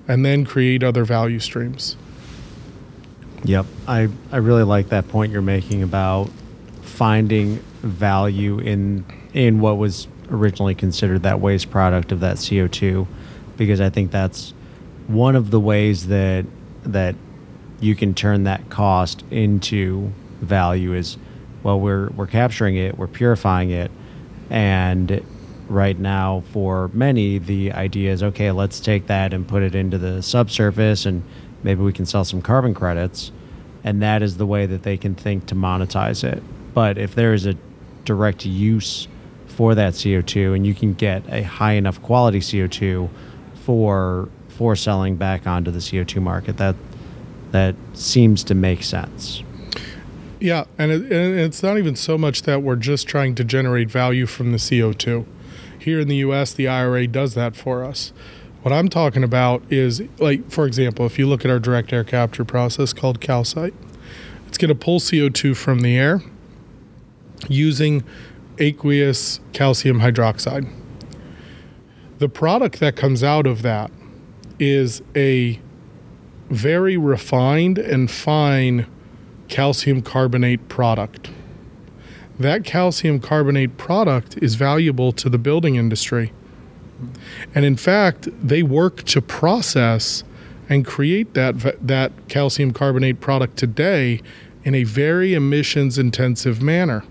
and 0.07 0.23
then 0.23 0.45
create 0.45 0.83
other 0.83 1.05
value 1.05 1.39
streams. 1.39 1.97
Yep. 3.45 3.65
I, 3.87 4.09
I 4.31 4.37
really 4.37 4.61
like 4.61 4.89
that 4.89 5.07
point 5.07 5.31
you're 5.31 5.41
making 5.41 5.81
about 5.81 6.29
finding 6.83 7.55
value 7.81 8.59
in 8.59 9.05
in 9.33 9.59
what 9.59 9.77
was 9.77 10.07
originally 10.31 10.75
considered 10.75 11.23
that 11.23 11.39
waste 11.39 11.69
product 11.71 12.11
of 12.11 12.19
that 12.21 12.37
CO2 12.37 13.07
because 13.57 13.81
I 13.81 13.89
think 13.89 14.11
that's 14.11 14.53
one 15.07 15.35
of 15.35 15.51
the 15.51 15.59
ways 15.59 16.07
that 16.07 16.45
that 16.83 17.15
you 17.79 17.95
can 17.95 18.13
turn 18.13 18.43
that 18.43 18.69
cost 18.69 19.23
into 19.31 20.11
value 20.41 20.93
is 20.93 21.17
well 21.63 21.79
we're 21.79 22.09
we're 22.11 22.27
capturing 22.27 22.75
it, 22.77 22.97
we're 22.97 23.07
purifying 23.07 23.71
it, 23.71 23.91
And 24.49 25.23
right 25.67 25.97
now, 25.97 26.43
for 26.51 26.89
many, 26.93 27.37
the 27.37 27.71
idea 27.73 28.11
is 28.11 28.23
okay, 28.23 28.51
let's 28.51 28.79
take 28.79 29.07
that 29.07 29.33
and 29.33 29.47
put 29.47 29.63
it 29.63 29.75
into 29.75 29.97
the 29.97 30.21
subsurface, 30.21 31.05
and 31.05 31.23
maybe 31.63 31.81
we 31.81 31.93
can 31.93 32.05
sell 32.05 32.25
some 32.25 32.41
carbon 32.41 32.73
credits. 32.73 33.31
And 33.83 34.01
that 34.01 34.21
is 34.21 34.37
the 34.37 34.45
way 34.45 34.65
that 34.65 34.83
they 34.83 34.97
can 34.97 35.15
think 35.15 35.45
to 35.47 35.55
monetize 35.55 36.23
it. 36.23 36.43
But 36.73 36.97
if 36.97 37.15
there 37.15 37.33
is 37.33 37.45
a 37.45 37.55
direct 38.03 38.45
use 38.45 39.07
for 39.59 39.75
that 39.75 39.91
CO2 39.91 40.55
and 40.55 40.65
you 40.65 40.73
can 40.73 40.93
get 40.93 41.21
a 41.27 41.43
high 41.43 41.73
enough 41.73 42.01
quality 42.01 42.39
CO2 42.39 43.09
for 43.55 44.29
for 44.47 44.73
selling 44.73 45.17
back 45.17 45.45
onto 45.45 45.69
the 45.69 45.79
CO2 45.79 46.21
market 46.21 46.55
that 46.55 46.77
that 47.51 47.75
seems 47.93 48.41
to 48.45 48.55
make 48.55 48.83
sense. 48.83 49.43
Yeah, 50.39 50.63
and, 50.77 50.93
it, 50.93 51.01
and 51.11 51.37
it's 51.37 51.61
not 51.61 51.77
even 51.77 51.97
so 51.97 52.17
much 52.17 52.43
that 52.43 52.63
we're 52.63 52.77
just 52.77 53.05
trying 53.05 53.35
to 53.35 53.43
generate 53.43 53.91
value 53.91 54.27
from 54.27 54.53
the 54.53 54.59
CO2. 54.59 55.25
Here 55.77 55.99
in 55.99 56.07
the 56.07 56.15
US, 56.27 56.53
the 56.53 56.69
IRA 56.69 57.05
does 57.07 57.33
that 57.33 57.57
for 57.57 57.83
us. 57.83 58.13
What 58.61 58.71
I'm 58.71 58.87
talking 58.87 59.25
about 59.25 59.61
is, 59.69 60.01
like, 60.19 60.49
for 60.49 60.67
example, 60.67 61.05
if 61.05 61.19
you 61.19 61.27
look 61.27 61.43
at 61.43 61.51
our 61.51 61.59
direct 61.59 61.91
air 61.91 62.05
capture 62.05 62.45
process 62.45 62.93
called 62.93 63.19
Calcite, 63.19 63.73
it's 64.47 64.57
going 64.57 64.69
to 64.69 64.75
pull 64.75 65.01
CO2 65.01 65.57
from 65.57 65.81
the 65.81 65.97
air 65.97 66.21
using 67.49 68.05
aqueous 68.59 69.39
calcium 69.53 69.99
hydroxide. 69.99 70.71
The 72.19 72.29
product 72.29 72.79
that 72.79 72.95
comes 72.95 73.23
out 73.23 73.47
of 73.47 73.61
that 73.61 73.91
is 74.59 75.01
a 75.15 75.59
very 76.49 76.97
refined 76.97 77.77
and 77.77 78.11
fine 78.11 78.85
calcium 79.47 80.01
carbonate 80.01 80.67
product. 80.67 81.29
That 82.39 82.63
calcium 82.63 83.19
carbonate 83.19 83.77
product 83.77 84.37
is 84.41 84.55
valuable 84.55 85.11
to 85.13 85.29
the 85.29 85.37
building 85.37 85.75
industry. 85.75 86.31
And 87.55 87.65
in 87.65 87.75
fact, 87.75 88.27
they 88.41 88.63
work 88.63 89.03
to 89.03 89.21
process 89.21 90.23
and 90.67 90.85
create 90.85 91.33
that 91.33 91.75
that 91.85 92.11
calcium 92.27 92.71
carbonate 92.71 93.19
product 93.19 93.57
today 93.57 94.21
in 94.63 94.75
a 94.75 94.83
very 94.83 95.33
emissions 95.33 95.97
intensive 95.97 96.61
manner. 96.61 97.03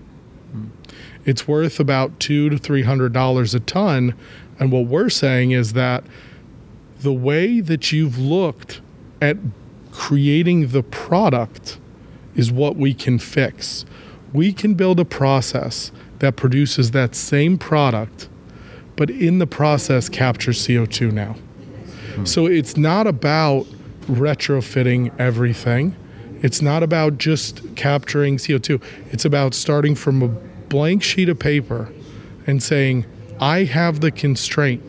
It's 1.29 1.47
worth 1.47 1.79
about 1.79 2.19
two 2.19 2.49
to 2.49 2.57
three 2.57 2.81
hundred 2.81 3.13
dollars 3.13 3.53
a 3.53 3.59
ton, 3.59 4.15
and 4.59 4.71
what 4.71 4.87
we're 4.87 5.11
saying 5.11 5.51
is 5.51 5.73
that 5.73 6.03
the 7.01 7.13
way 7.13 7.61
that 7.61 7.91
you've 7.91 8.17
looked 8.17 8.81
at 9.21 9.37
creating 9.91 10.69
the 10.69 10.81
product 10.81 11.77
is 12.33 12.51
what 12.51 12.77
we 12.77 12.95
can 12.95 13.19
fix. 13.19 13.85
We 14.33 14.51
can 14.51 14.73
build 14.73 14.99
a 14.99 15.05
process 15.05 15.91
that 16.17 16.35
produces 16.35 16.89
that 16.91 17.13
same 17.13 17.59
product, 17.59 18.27
but 18.95 19.11
in 19.11 19.37
the 19.37 19.45
process 19.45 20.09
captures 20.09 20.65
CO2 20.65 21.11
now. 21.11 21.35
Hmm. 22.15 22.25
So 22.25 22.47
it's 22.47 22.75
not 22.75 23.05
about 23.05 23.67
retrofitting 24.07 25.15
everything. 25.19 25.95
It's 26.41 26.63
not 26.63 26.81
about 26.81 27.19
just 27.19 27.75
capturing 27.75 28.37
CO2. 28.37 28.81
It's 29.11 29.25
about 29.25 29.53
starting 29.53 29.93
from 29.93 30.23
a 30.23 30.48
blank 30.69 31.03
sheet 31.03 31.29
of 31.29 31.39
paper 31.39 31.91
and 32.47 32.61
saying, 32.61 33.05
I 33.39 33.63
have 33.63 34.01
the 34.01 34.11
constraint 34.11 34.83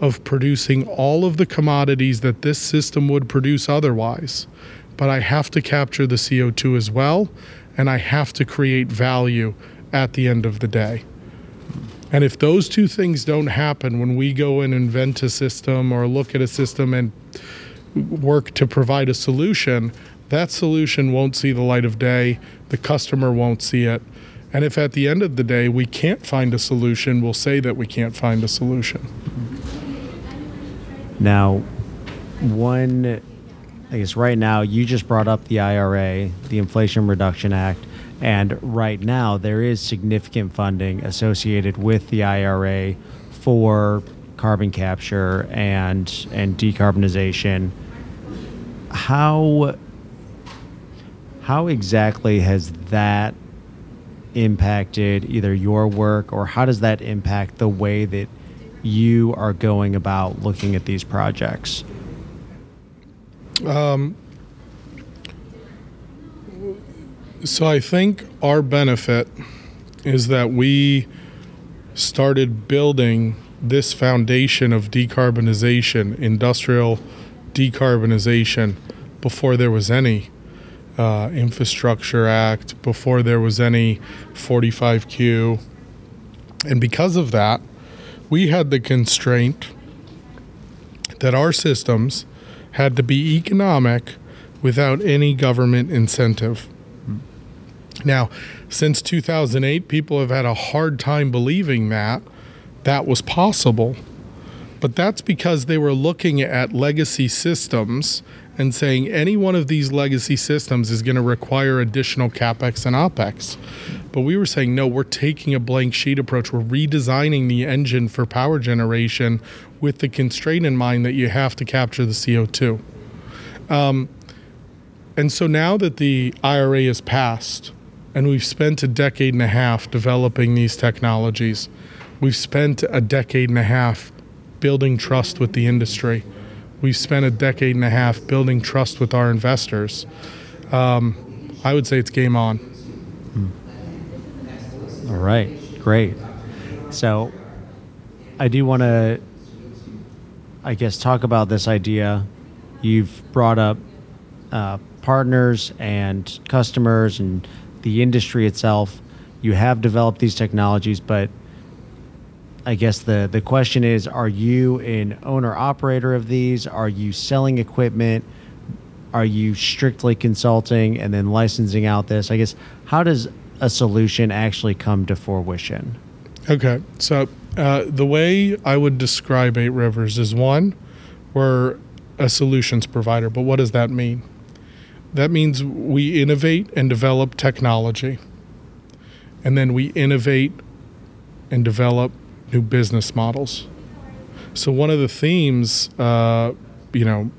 of 0.00 0.22
producing 0.24 0.86
all 0.88 1.24
of 1.24 1.36
the 1.36 1.46
commodities 1.46 2.20
that 2.20 2.42
this 2.42 2.58
system 2.58 3.08
would 3.08 3.28
produce 3.28 3.68
otherwise, 3.68 4.46
but 4.96 5.08
I 5.08 5.20
have 5.20 5.50
to 5.52 5.62
capture 5.62 6.06
the 6.06 6.16
CO2 6.16 6.76
as 6.76 6.90
well, 6.90 7.28
and 7.76 7.88
I 7.88 7.98
have 7.98 8.32
to 8.34 8.44
create 8.44 8.88
value 8.88 9.54
at 9.92 10.14
the 10.14 10.28
end 10.28 10.46
of 10.46 10.60
the 10.60 10.68
day. 10.68 11.04
And 12.12 12.24
if 12.24 12.38
those 12.38 12.68
two 12.68 12.88
things 12.88 13.24
don't 13.24 13.46
happen 13.46 14.00
when 14.00 14.16
we 14.16 14.32
go 14.32 14.62
and 14.62 14.74
invent 14.74 15.22
a 15.22 15.30
system 15.30 15.92
or 15.92 16.06
look 16.06 16.34
at 16.34 16.40
a 16.40 16.48
system 16.48 16.92
and 16.92 17.12
work 17.94 18.52
to 18.52 18.66
provide 18.66 19.08
a 19.08 19.14
solution, 19.14 19.92
that 20.30 20.50
solution 20.50 21.12
won't 21.12 21.36
see 21.36 21.52
the 21.52 21.62
light 21.62 21.84
of 21.84 21.98
day. 21.98 22.38
The 22.70 22.76
customer 22.76 23.32
won't 23.32 23.62
see 23.62 23.84
it. 23.84 24.02
And 24.52 24.64
if 24.64 24.76
at 24.76 24.92
the 24.92 25.06
end 25.06 25.22
of 25.22 25.36
the 25.36 25.44
day 25.44 25.68
we 25.68 25.86
can't 25.86 26.26
find 26.26 26.52
a 26.52 26.58
solution, 26.58 27.22
we'll 27.22 27.34
say 27.34 27.60
that 27.60 27.76
we 27.76 27.86
can't 27.86 28.16
find 28.16 28.42
a 28.42 28.48
solution. 28.48 29.06
Now, 31.20 31.58
one, 32.40 33.20
I 33.92 33.98
guess 33.98 34.16
right 34.16 34.38
now, 34.38 34.62
you 34.62 34.84
just 34.84 35.06
brought 35.06 35.28
up 35.28 35.44
the 35.44 35.60
IRA, 35.60 36.30
the 36.48 36.58
Inflation 36.58 37.06
Reduction 37.06 37.52
Act, 37.52 37.80
and 38.20 38.58
right 38.62 39.00
now 39.00 39.38
there 39.38 39.62
is 39.62 39.80
significant 39.80 40.52
funding 40.52 41.04
associated 41.04 41.76
with 41.76 42.08
the 42.10 42.22
IRA 42.22 42.94
for 43.30 44.02
carbon 44.36 44.70
capture 44.70 45.46
and 45.50 46.26
and 46.32 46.56
decarbonization. 46.56 47.70
How 48.90 49.76
how 51.42 51.66
exactly 51.66 52.40
has 52.40 52.72
that 52.90 53.34
impacted 54.34 55.24
either 55.24 55.52
your 55.54 55.88
work 55.88 56.32
or 56.32 56.46
how 56.46 56.64
does 56.64 56.80
that 56.80 57.00
impact 57.00 57.58
the 57.58 57.68
way 57.68 58.04
that 58.04 58.28
you 58.82 59.34
are 59.36 59.52
going 59.52 59.94
about 59.94 60.42
looking 60.42 60.74
at 60.74 60.84
these 60.84 61.04
projects? 61.04 61.84
Um, 63.64 64.16
so 67.44 67.66
I 67.66 67.80
think 67.80 68.24
our 68.42 68.62
benefit 68.62 69.28
is 70.04 70.28
that 70.28 70.50
we 70.50 71.06
started 71.94 72.68
building 72.68 73.36
this 73.60 73.92
foundation 73.92 74.72
of 74.72 74.90
decarbonization, 74.90 76.18
industrial 76.18 76.98
decarbonization, 77.52 78.76
before 79.20 79.56
there 79.56 79.70
was 79.70 79.90
any 79.90 80.30
uh, 81.00 81.30
Infrastructure 81.30 82.26
Act, 82.26 82.80
before 82.82 83.22
there 83.22 83.40
was 83.40 83.58
any 83.58 83.98
45Q. 84.34 85.58
And 86.66 86.78
because 86.78 87.16
of 87.16 87.30
that, 87.30 87.62
we 88.28 88.48
had 88.48 88.70
the 88.70 88.80
constraint 88.80 89.68
that 91.20 91.34
our 91.34 91.52
systems 91.52 92.26
had 92.72 92.96
to 92.96 93.02
be 93.02 93.34
economic 93.34 94.16
without 94.60 95.00
any 95.00 95.32
government 95.32 95.90
incentive. 95.90 96.68
Now, 98.04 98.28
since 98.68 99.00
2008, 99.00 99.88
people 99.88 100.20
have 100.20 100.28
had 100.28 100.44
a 100.44 100.54
hard 100.54 100.98
time 100.98 101.30
believing 101.30 101.88
that 101.88 102.22
that 102.84 103.06
was 103.06 103.22
possible. 103.22 103.96
But 104.80 104.96
that's 104.96 105.20
because 105.20 105.66
they 105.66 105.78
were 105.78 105.92
looking 105.92 106.40
at 106.40 106.72
legacy 106.72 107.28
systems 107.28 108.22
and 108.56 108.74
saying 108.74 109.08
any 109.08 109.36
one 109.36 109.54
of 109.54 109.68
these 109.68 109.92
legacy 109.92 110.36
systems 110.36 110.90
is 110.90 111.02
going 111.02 111.16
to 111.16 111.22
require 111.22 111.80
additional 111.80 112.30
capex 112.30 112.84
and 112.84 112.96
opex. 112.96 113.56
But 114.12 114.22
we 114.22 114.36
were 114.36 114.46
saying, 114.46 114.74
no, 114.74 114.86
we're 114.86 115.04
taking 115.04 115.54
a 115.54 115.60
blank 115.60 115.94
sheet 115.94 116.18
approach. 116.18 116.52
We're 116.52 116.60
redesigning 116.60 117.48
the 117.48 117.64
engine 117.64 118.08
for 118.08 118.26
power 118.26 118.58
generation 118.58 119.40
with 119.80 119.98
the 119.98 120.08
constraint 120.08 120.66
in 120.66 120.76
mind 120.76 121.06
that 121.06 121.12
you 121.12 121.28
have 121.28 121.56
to 121.56 121.64
capture 121.64 122.04
the 122.04 122.12
CO2. 122.12 122.80
Um, 123.70 124.08
and 125.16 125.30
so 125.30 125.46
now 125.46 125.76
that 125.76 125.98
the 125.98 126.34
IRA 126.42 126.80
is 126.80 127.00
passed, 127.00 127.72
and 128.14 128.28
we've 128.28 128.44
spent 128.44 128.82
a 128.82 128.88
decade 128.88 129.34
and 129.34 129.42
a 129.42 129.46
half 129.46 129.90
developing 129.90 130.54
these 130.54 130.76
technologies, 130.76 131.68
we've 132.20 132.36
spent 132.36 132.82
a 132.90 133.00
decade 133.00 133.48
and 133.48 133.58
a 133.58 133.62
half 133.62 134.12
building 134.60 134.96
trust 134.96 135.40
with 135.40 135.52
the 135.52 135.66
industry. 135.66 136.22
We've 136.80 136.96
spent 136.96 137.24
a 137.24 137.30
decade 137.30 137.74
and 137.74 137.84
a 137.84 137.90
half 137.90 138.26
building 138.26 138.60
trust 138.60 139.00
with 139.00 139.12
our 139.12 139.30
investors. 139.30 140.06
Um, 140.72 141.56
I 141.64 141.74
would 141.74 141.86
say 141.86 141.98
it's 141.98 142.10
game 142.10 142.36
on. 142.36 142.58
All 145.08 145.16
right, 145.16 145.58
great. 145.80 146.14
So 146.90 147.32
I 148.38 148.48
do 148.48 148.64
want 148.64 148.82
to, 148.82 149.20
I 150.62 150.74
guess, 150.74 150.98
talk 150.98 151.24
about 151.24 151.48
this 151.48 151.66
idea. 151.66 152.24
You've 152.80 153.22
brought 153.32 153.58
up 153.58 153.76
uh, 154.52 154.78
partners 155.02 155.72
and 155.78 156.38
customers 156.48 157.18
and 157.18 157.46
the 157.82 158.02
industry 158.02 158.46
itself. 158.46 159.00
You 159.42 159.54
have 159.54 159.80
developed 159.80 160.20
these 160.20 160.34
technologies, 160.34 161.00
but 161.00 161.28
I 162.70 162.76
guess 162.76 163.00
the, 163.00 163.28
the 163.28 163.40
question 163.40 163.82
is 163.82 164.06
are 164.06 164.28
you 164.28 164.78
an 164.78 165.18
owner 165.24 165.56
operator 165.56 166.14
of 166.14 166.28
these? 166.28 166.68
Are 166.68 166.88
you 166.88 167.12
selling 167.12 167.58
equipment? 167.58 168.24
Are 169.12 169.24
you 169.24 169.56
strictly 169.56 170.14
consulting 170.14 170.96
and 171.00 171.12
then 171.12 171.32
licensing 171.32 171.84
out 171.84 172.06
this? 172.06 172.30
I 172.30 172.36
guess, 172.36 172.54
how 172.84 173.02
does 173.02 173.26
a 173.60 173.68
solution 173.68 174.30
actually 174.30 174.76
come 174.76 175.04
to 175.06 175.16
fruition? 175.16 175.98
Okay, 176.48 176.80
so 177.00 177.28
uh, 177.56 177.86
the 177.88 178.06
way 178.06 178.56
I 178.64 178.76
would 178.76 178.98
describe 178.98 179.58
Eight 179.58 179.70
Rivers 179.70 180.16
is 180.16 180.32
one, 180.32 180.76
we're 181.34 181.76
a 182.20 182.28
solutions 182.28 182.86
provider, 182.86 183.28
but 183.28 183.40
what 183.40 183.56
does 183.56 183.72
that 183.72 183.90
mean? 183.90 184.22
That 185.12 185.32
means 185.32 185.64
we 185.64 186.22
innovate 186.22 186.70
and 186.76 186.88
develop 186.88 187.36
technology, 187.36 188.20
and 189.42 189.58
then 189.58 189.74
we 189.74 189.86
innovate 189.86 190.52
and 191.50 191.64
develop 191.64 192.12
new 192.52 192.62
business 192.62 193.14
models. 193.14 193.66
So 194.54 194.72
one 194.72 194.90
of 194.90 194.98
the 194.98 195.08
themes, 195.08 195.90
uh, 195.98 196.52
you 196.92 197.04
know, 197.04 197.30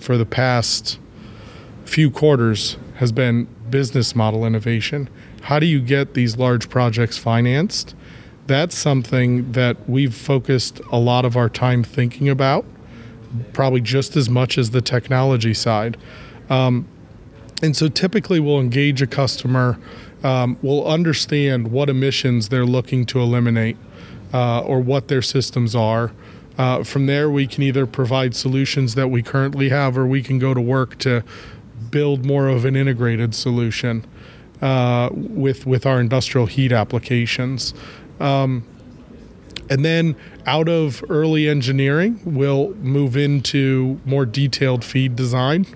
for 0.00 0.18
the 0.18 0.26
past 0.26 0.98
few 1.84 2.10
quarters 2.10 2.76
has 2.96 3.12
been 3.12 3.46
business 3.70 4.14
model 4.14 4.44
innovation. 4.44 5.08
How 5.42 5.58
do 5.58 5.66
you 5.66 5.80
get 5.80 6.14
these 6.14 6.36
large 6.36 6.68
projects 6.68 7.18
financed? 7.18 7.94
That's 8.46 8.76
something 8.76 9.52
that 9.52 9.88
we've 9.88 10.14
focused 10.14 10.80
a 10.90 10.98
lot 10.98 11.24
of 11.24 11.36
our 11.36 11.48
time 11.48 11.84
thinking 11.84 12.28
about, 12.28 12.64
probably 13.52 13.80
just 13.80 14.16
as 14.16 14.28
much 14.28 14.58
as 14.58 14.70
the 14.70 14.80
technology 14.80 15.54
side. 15.54 15.96
Um, 16.50 16.86
and 17.62 17.76
so 17.76 17.88
typically 17.88 18.40
we'll 18.40 18.60
engage 18.60 19.00
a 19.00 19.06
customer, 19.06 19.78
um, 20.24 20.58
we'll 20.62 20.86
understand 20.86 21.70
what 21.70 21.88
emissions 21.88 22.48
they're 22.48 22.66
looking 22.66 23.06
to 23.06 23.20
eliminate 23.20 23.76
uh, 24.32 24.60
or 24.60 24.80
what 24.80 25.08
their 25.08 25.22
systems 25.22 25.74
are. 25.74 26.12
Uh, 26.58 26.82
from 26.84 27.06
there, 27.06 27.30
we 27.30 27.46
can 27.46 27.62
either 27.62 27.86
provide 27.86 28.36
solutions 28.36 28.94
that 28.94 29.08
we 29.08 29.22
currently 29.22 29.70
have 29.70 29.96
or 29.96 30.06
we 30.06 30.22
can 30.22 30.38
go 30.38 30.52
to 30.52 30.60
work 30.60 30.98
to 30.98 31.24
build 31.90 32.24
more 32.24 32.48
of 32.48 32.64
an 32.64 32.76
integrated 32.76 33.34
solution 33.34 34.04
uh, 34.60 35.08
with, 35.12 35.66
with 35.66 35.86
our 35.86 36.00
industrial 36.00 36.46
heat 36.46 36.72
applications. 36.72 37.74
Um, 38.20 38.64
and 39.70 39.84
then 39.84 40.16
out 40.46 40.68
of 40.68 41.02
early 41.08 41.48
engineering, 41.48 42.20
we'll 42.24 42.74
move 42.74 43.16
into 43.16 44.00
more 44.04 44.26
detailed 44.26 44.84
feed 44.84 45.16
design 45.16 45.66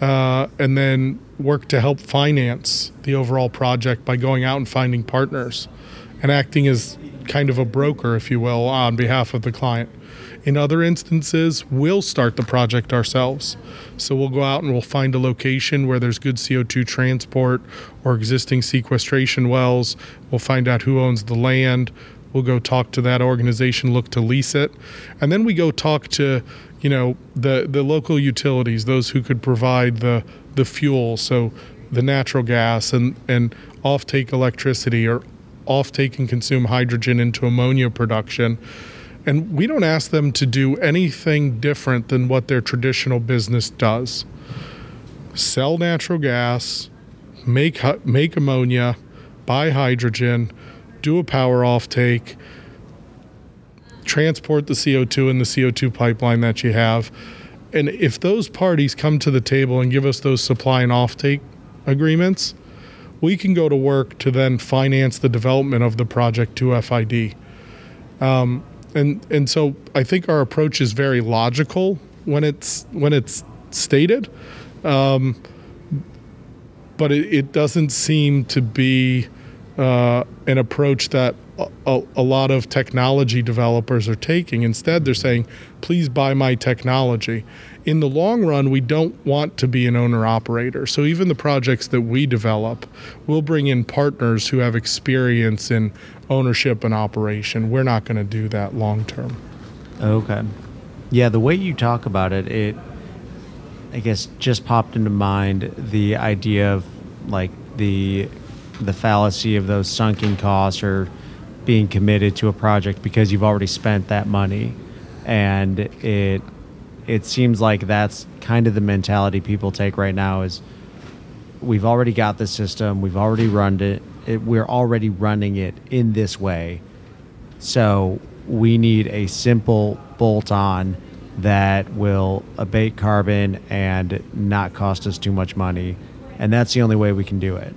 uh, 0.00 0.48
and 0.58 0.76
then 0.76 1.18
work 1.38 1.66
to 1.68 1.80
help 1.80 1.98
finance 1.98 2.92
the 3.02 3.14
overall 3.14 3.48
project 3.48 4.04
by 4.04 4.16
going 4.16 4.44
out 4.44 4.56
and 4.56 4.68
finding 4.68 5.02
partners 5.02 5.68
and 6.22 6.30
acting 6.30 6.68
as 6.68 6.96
kind 7.28 7.50
of 7.50 7.58
a 7.58 7.64
broker, 7.64 8.16
if 8.16 8.30
you 8.30 8.40
will, 8.40 8.68
on 8.68 8.96
behalf 8.96 9.34
of 9.34 9.42
the 9.42 9.52
client. 9.52 9.90
In 10.44 10.56
other 10.56 10.82
instances, 10.82 11.64
we'll 11.70 12.02
start 12.02 12.36
the 12.36 12.42
project 12.42 12.92
ourselves. 12.92 13.56
So 13.96 14.14
we'll 14.14 14.28
go 14.28 14.42
out 14.42 14.62
and 14.62 14.72
we'll 14.72 14.82
find 14.82 15.14
a 15.14 15.18
location 15.18 15.86
where 15.86 15.98
there's 15.98 16.18
good 16.18 16.36
CO2 16.36 16.86
transport 16.86 17.62
or 18.04 18.14
existing 18.14 18.62
sequestration 18.62 19.48
wells. 19.48 19.96
We'll 20.30 20.38
find 20.38 20.68
out 20.68 20.82
who 20.82 21.00
owns 21.00 21.24
the 21.24 21.34
land. 21.34 21.90
We'll 22.32 22.42
go 22.42 22.58
talk 22.58 22.90
to 22.92 23.02
that 23.02 23.22
organization, 23.22 23.94
look 23.94 24.10
to 24.10 24.20
lease 24.20 24.54
it. 24.54 24.70
And 25.20 25.32
then 25.32 25.44
we 25.44 25.54
go 25.54 25.70
talk 25.70 26.08
to, 26.08 26.42
you 26.80 26.90
know, 26.90 27.16
the, 27.34 27.66
the 27.68 27.82
local 27.82 28.18
utilities, 28.18 28.84
those 28.84 29.10
who 29.10 29.22
could 29.22 29.40
provide 29.40 29.98
the, 29.98 30.24
the 30.56 30.64
fuel. 30.64 31.16
So 31.16 31.52
the 31.90 32.02
natural 32.02 32.42
gas 32.42 32.92
and, 32.92 33.16
and 33.28 33.54
offtake 33.84 34.32
electricity 34.32 35.06
or 35.06 35.22
offtake 35.66 36.18
and 36.18 36.28
consume 36.28 36.66
hydrogen 36.66 37.20
into 37.20 37.46
ammonia 37.46 37.90
production. 37.90 38.58
And 39.26 39.54
we 39.56 39.66
don't 39.66 39.84
ask 39.84 40.10
them 40.10 40.32
to 40.32 40.46
do 40.46 40.76
anything 40.76 41.58
different 41.60 42.08
than 42.08 42.28
what 42.28 42.48
their 42.48 42.60
traditional 42.60 43.20
business 43.20 43.70
does 43.70 44.24
sell 45.34 45.78
natural 45.78 46.18
gas, 46.18 46.88
make, 47.46 47.82
make 48.06 48.36
ammonia, 48.36 48.96
buy 49.46 49.70
hydrogen, 49.70 50.50
do 51.02 51.18
a 51.18 51.24
power 51.24 51.62
offtake, 51.62 52.36
transport 54.04 54.66
the 54.66 54.74
CO2 54.74 55.30
in 55.30 55.38
the 55.38 55.44
CO2 55.44 55.92
pipeline 55.92 56.40
that 56.40 56.62
you 56.62 56.72
have. 56.72 57.10
And 57.72 57.88
if 57.88 58.20
those 58.20 58.48
parties 58.48 58.94
come 58.94 59.18
to 59.18 59.30
the 59.30 59.40
table 59.40 59.80
and 59.80 59.90
give 59.90 60.06
us 60.06 60.20
those 60.20 60.42
supply 60.42 60.82
and 60.82 60.92
offtake 60.92 61.40
agreements, 61.86 62.54
we 63.20 63.36
can 63.36 63.54
go 63.54 63.68
to 63.68 63.76
work 63.76 64.18
to 64.18 64.30
then 64.30 64.58
finance 64.58 65.18
the 65.18 65.28
development 65.28 65.82
of 65.82 65.96
the 65.96 66.04
project 66.04 66.56
to 66.56 66.80
FID. 66.80 67.34
Um, 68.20 68.64
and 68.94 69.26
and 69.30 69.50
so 69.50 69.74
I 69.94 70.04
think 70.04 70.28
our 70.28 70.40
approach 70.40 70.80
is 70.80 70.92
very 70.92 71.20
logical 71.20 71.98
when 72.24 72.44
it's 72.44 72.86
when 72.92 73.12
it's 73.12 73.44
stated, 73.70 74.30
um, 74.84 75.40
but 76.96 77.10
it, 77.10 77.32
it, 77.34 77.52
doesn't 77.52 77.90
seem 77.90 78.44
to 78.46 78.62
be 78.62 79.26
uh, 79.76 80.22
an 80.46 80.58
approach 80.58 81.08
that 81.08 81.34
a, 81.58 82.02
a, 82.16 82.22
lot 82.22 82.50
of 82.50 82.68
technology 82.68 83.42
developers 83.42 84.08
are 84.08 84.14
taking. 84.14 84.62
Instead, 84.62 85.04
they're 85.04 85.14
saying, 85.14 85.46
"Please 85.80 86.08
buy 86.08 86.34
my 86.34 86.54
technology." 86.54 87.44
In 87.84 88.00
the 88.00 88.08
long 88.08 88.44
run, 88.44 88.70
we 88.70 88.80
don't 88.80 89.14
want 89.26 89.58
to 89.58 89.68
be 89.68 89.86
an 89.86 89.94
owner 89.94 90.26
operator. 90.26 90.86
So 90.86 91.02
even 91.02 91.28
the 91.28 91.34
projects 91.34 91.86
that 91.88 92.00
we 92.00 92.26
develop, 92.26 92.86
we'll 93.26 93.42
bring 93.42 93.66
in 93.66 93.84
partners 93.84 94.48
who 94.48 94.58
have 94.58 94.74
experience 94.74 95.70
in 95.70 95.92
ownership 96.30 96.82
and 96.82 96.94
operation. 96.94 97.70
We're 97.70 97.82
not 97.82 98.04
going 98.04 98.16
to 98.16 98.24
do 98.24 98.48
that 98.48 98.74
long 98.74 99.04
term. 99.04 99.36
Okay. 100.00 100.42
Yeah, 101.10 101.28
the 101.28 101.40
way 101.40 101.54
you 101.54 101.74
talk 101.74 102.06
about 102.06 102.32
it, 102.32 102.48
it 102.48 102.76
I 103.92 104.00
guess 104.00 104.26
just 104.40 104.64
popped 104.64 104.96
into 104.96 105.10
mind 105.10 105.72
the 105.76 106.16
idea 106.16 106.74
of 106.74 106.84
like 107.30 107.50
the 107.76 108.28
the 108.80 108.92
fallacy 108.92 109.54
of 109.54 109.68
those 109.68 109.88
sunken 109.88 110.36
costs 110.36 110.82
or 110.82 111.08
being 111.64 111.86
committed 111.86 112.34
to 112.36 112.48
a 112.48 112.52
project 112.52 113.02
because 113.02 113.30
you've 113.30 113.44
already 113.44 113.68
spent 113.68 114.08
that 114.08 114.26
money 114.26 114.74
and 115.24 115.78
it 115.78 116.42
it 117.06 117.24
seems 117.24 117.60
like 117.60 117.86
that's 117.86 118.26
kind 118.40 118.66
of 118.66 118.74
the 118.74 118.80
mentality 118.80 119.40
people 119.40 119.70
take 119.70 119.96
right 119.96 120.14
now 120.14 120.42
is 120.42 120.62
we've 121.60 121.84
already 121.84 122.12
got 122.12 122.38
the 122.38 122.46
system 122.46 123.00
we've 123.00 123.16
already 123.16 123.46
run 123.46 123.80
it 123.80 124.02
it, 124.26 124.42
we're 124.42 124.66
already 124.66 125.10
running 125.10 125.56
it 125.56 125.74
in 125.90 126.12
this 126.12 126.38
way. 126.40 126.80
So 127.58 128.20
we 128.46 128.78
need 128.78 129.06
a 129.08 129.26
simple 129.26 129.98
bolt 130.18 130.52
on 130.52 130.96
that 131.38 131.92
will 131.94 132.44
abate 132.58 132.96
carbon 132.96 133.60
and 133.68 134.22
not 134.34 134.72
cost 134.72 135.06
us 135.06 135.18
too 135.18 135.32
much 135.32 135.56
money. 135.56 135.96
And 136.38 136.52
that's 136.52 136.74
the 136.74 136.82
only 136.82 136.96
way 136.96 137.12
we 137.12 137.24
can 137.24 137.38
do 137.38 137.56
it. 137.56 137.74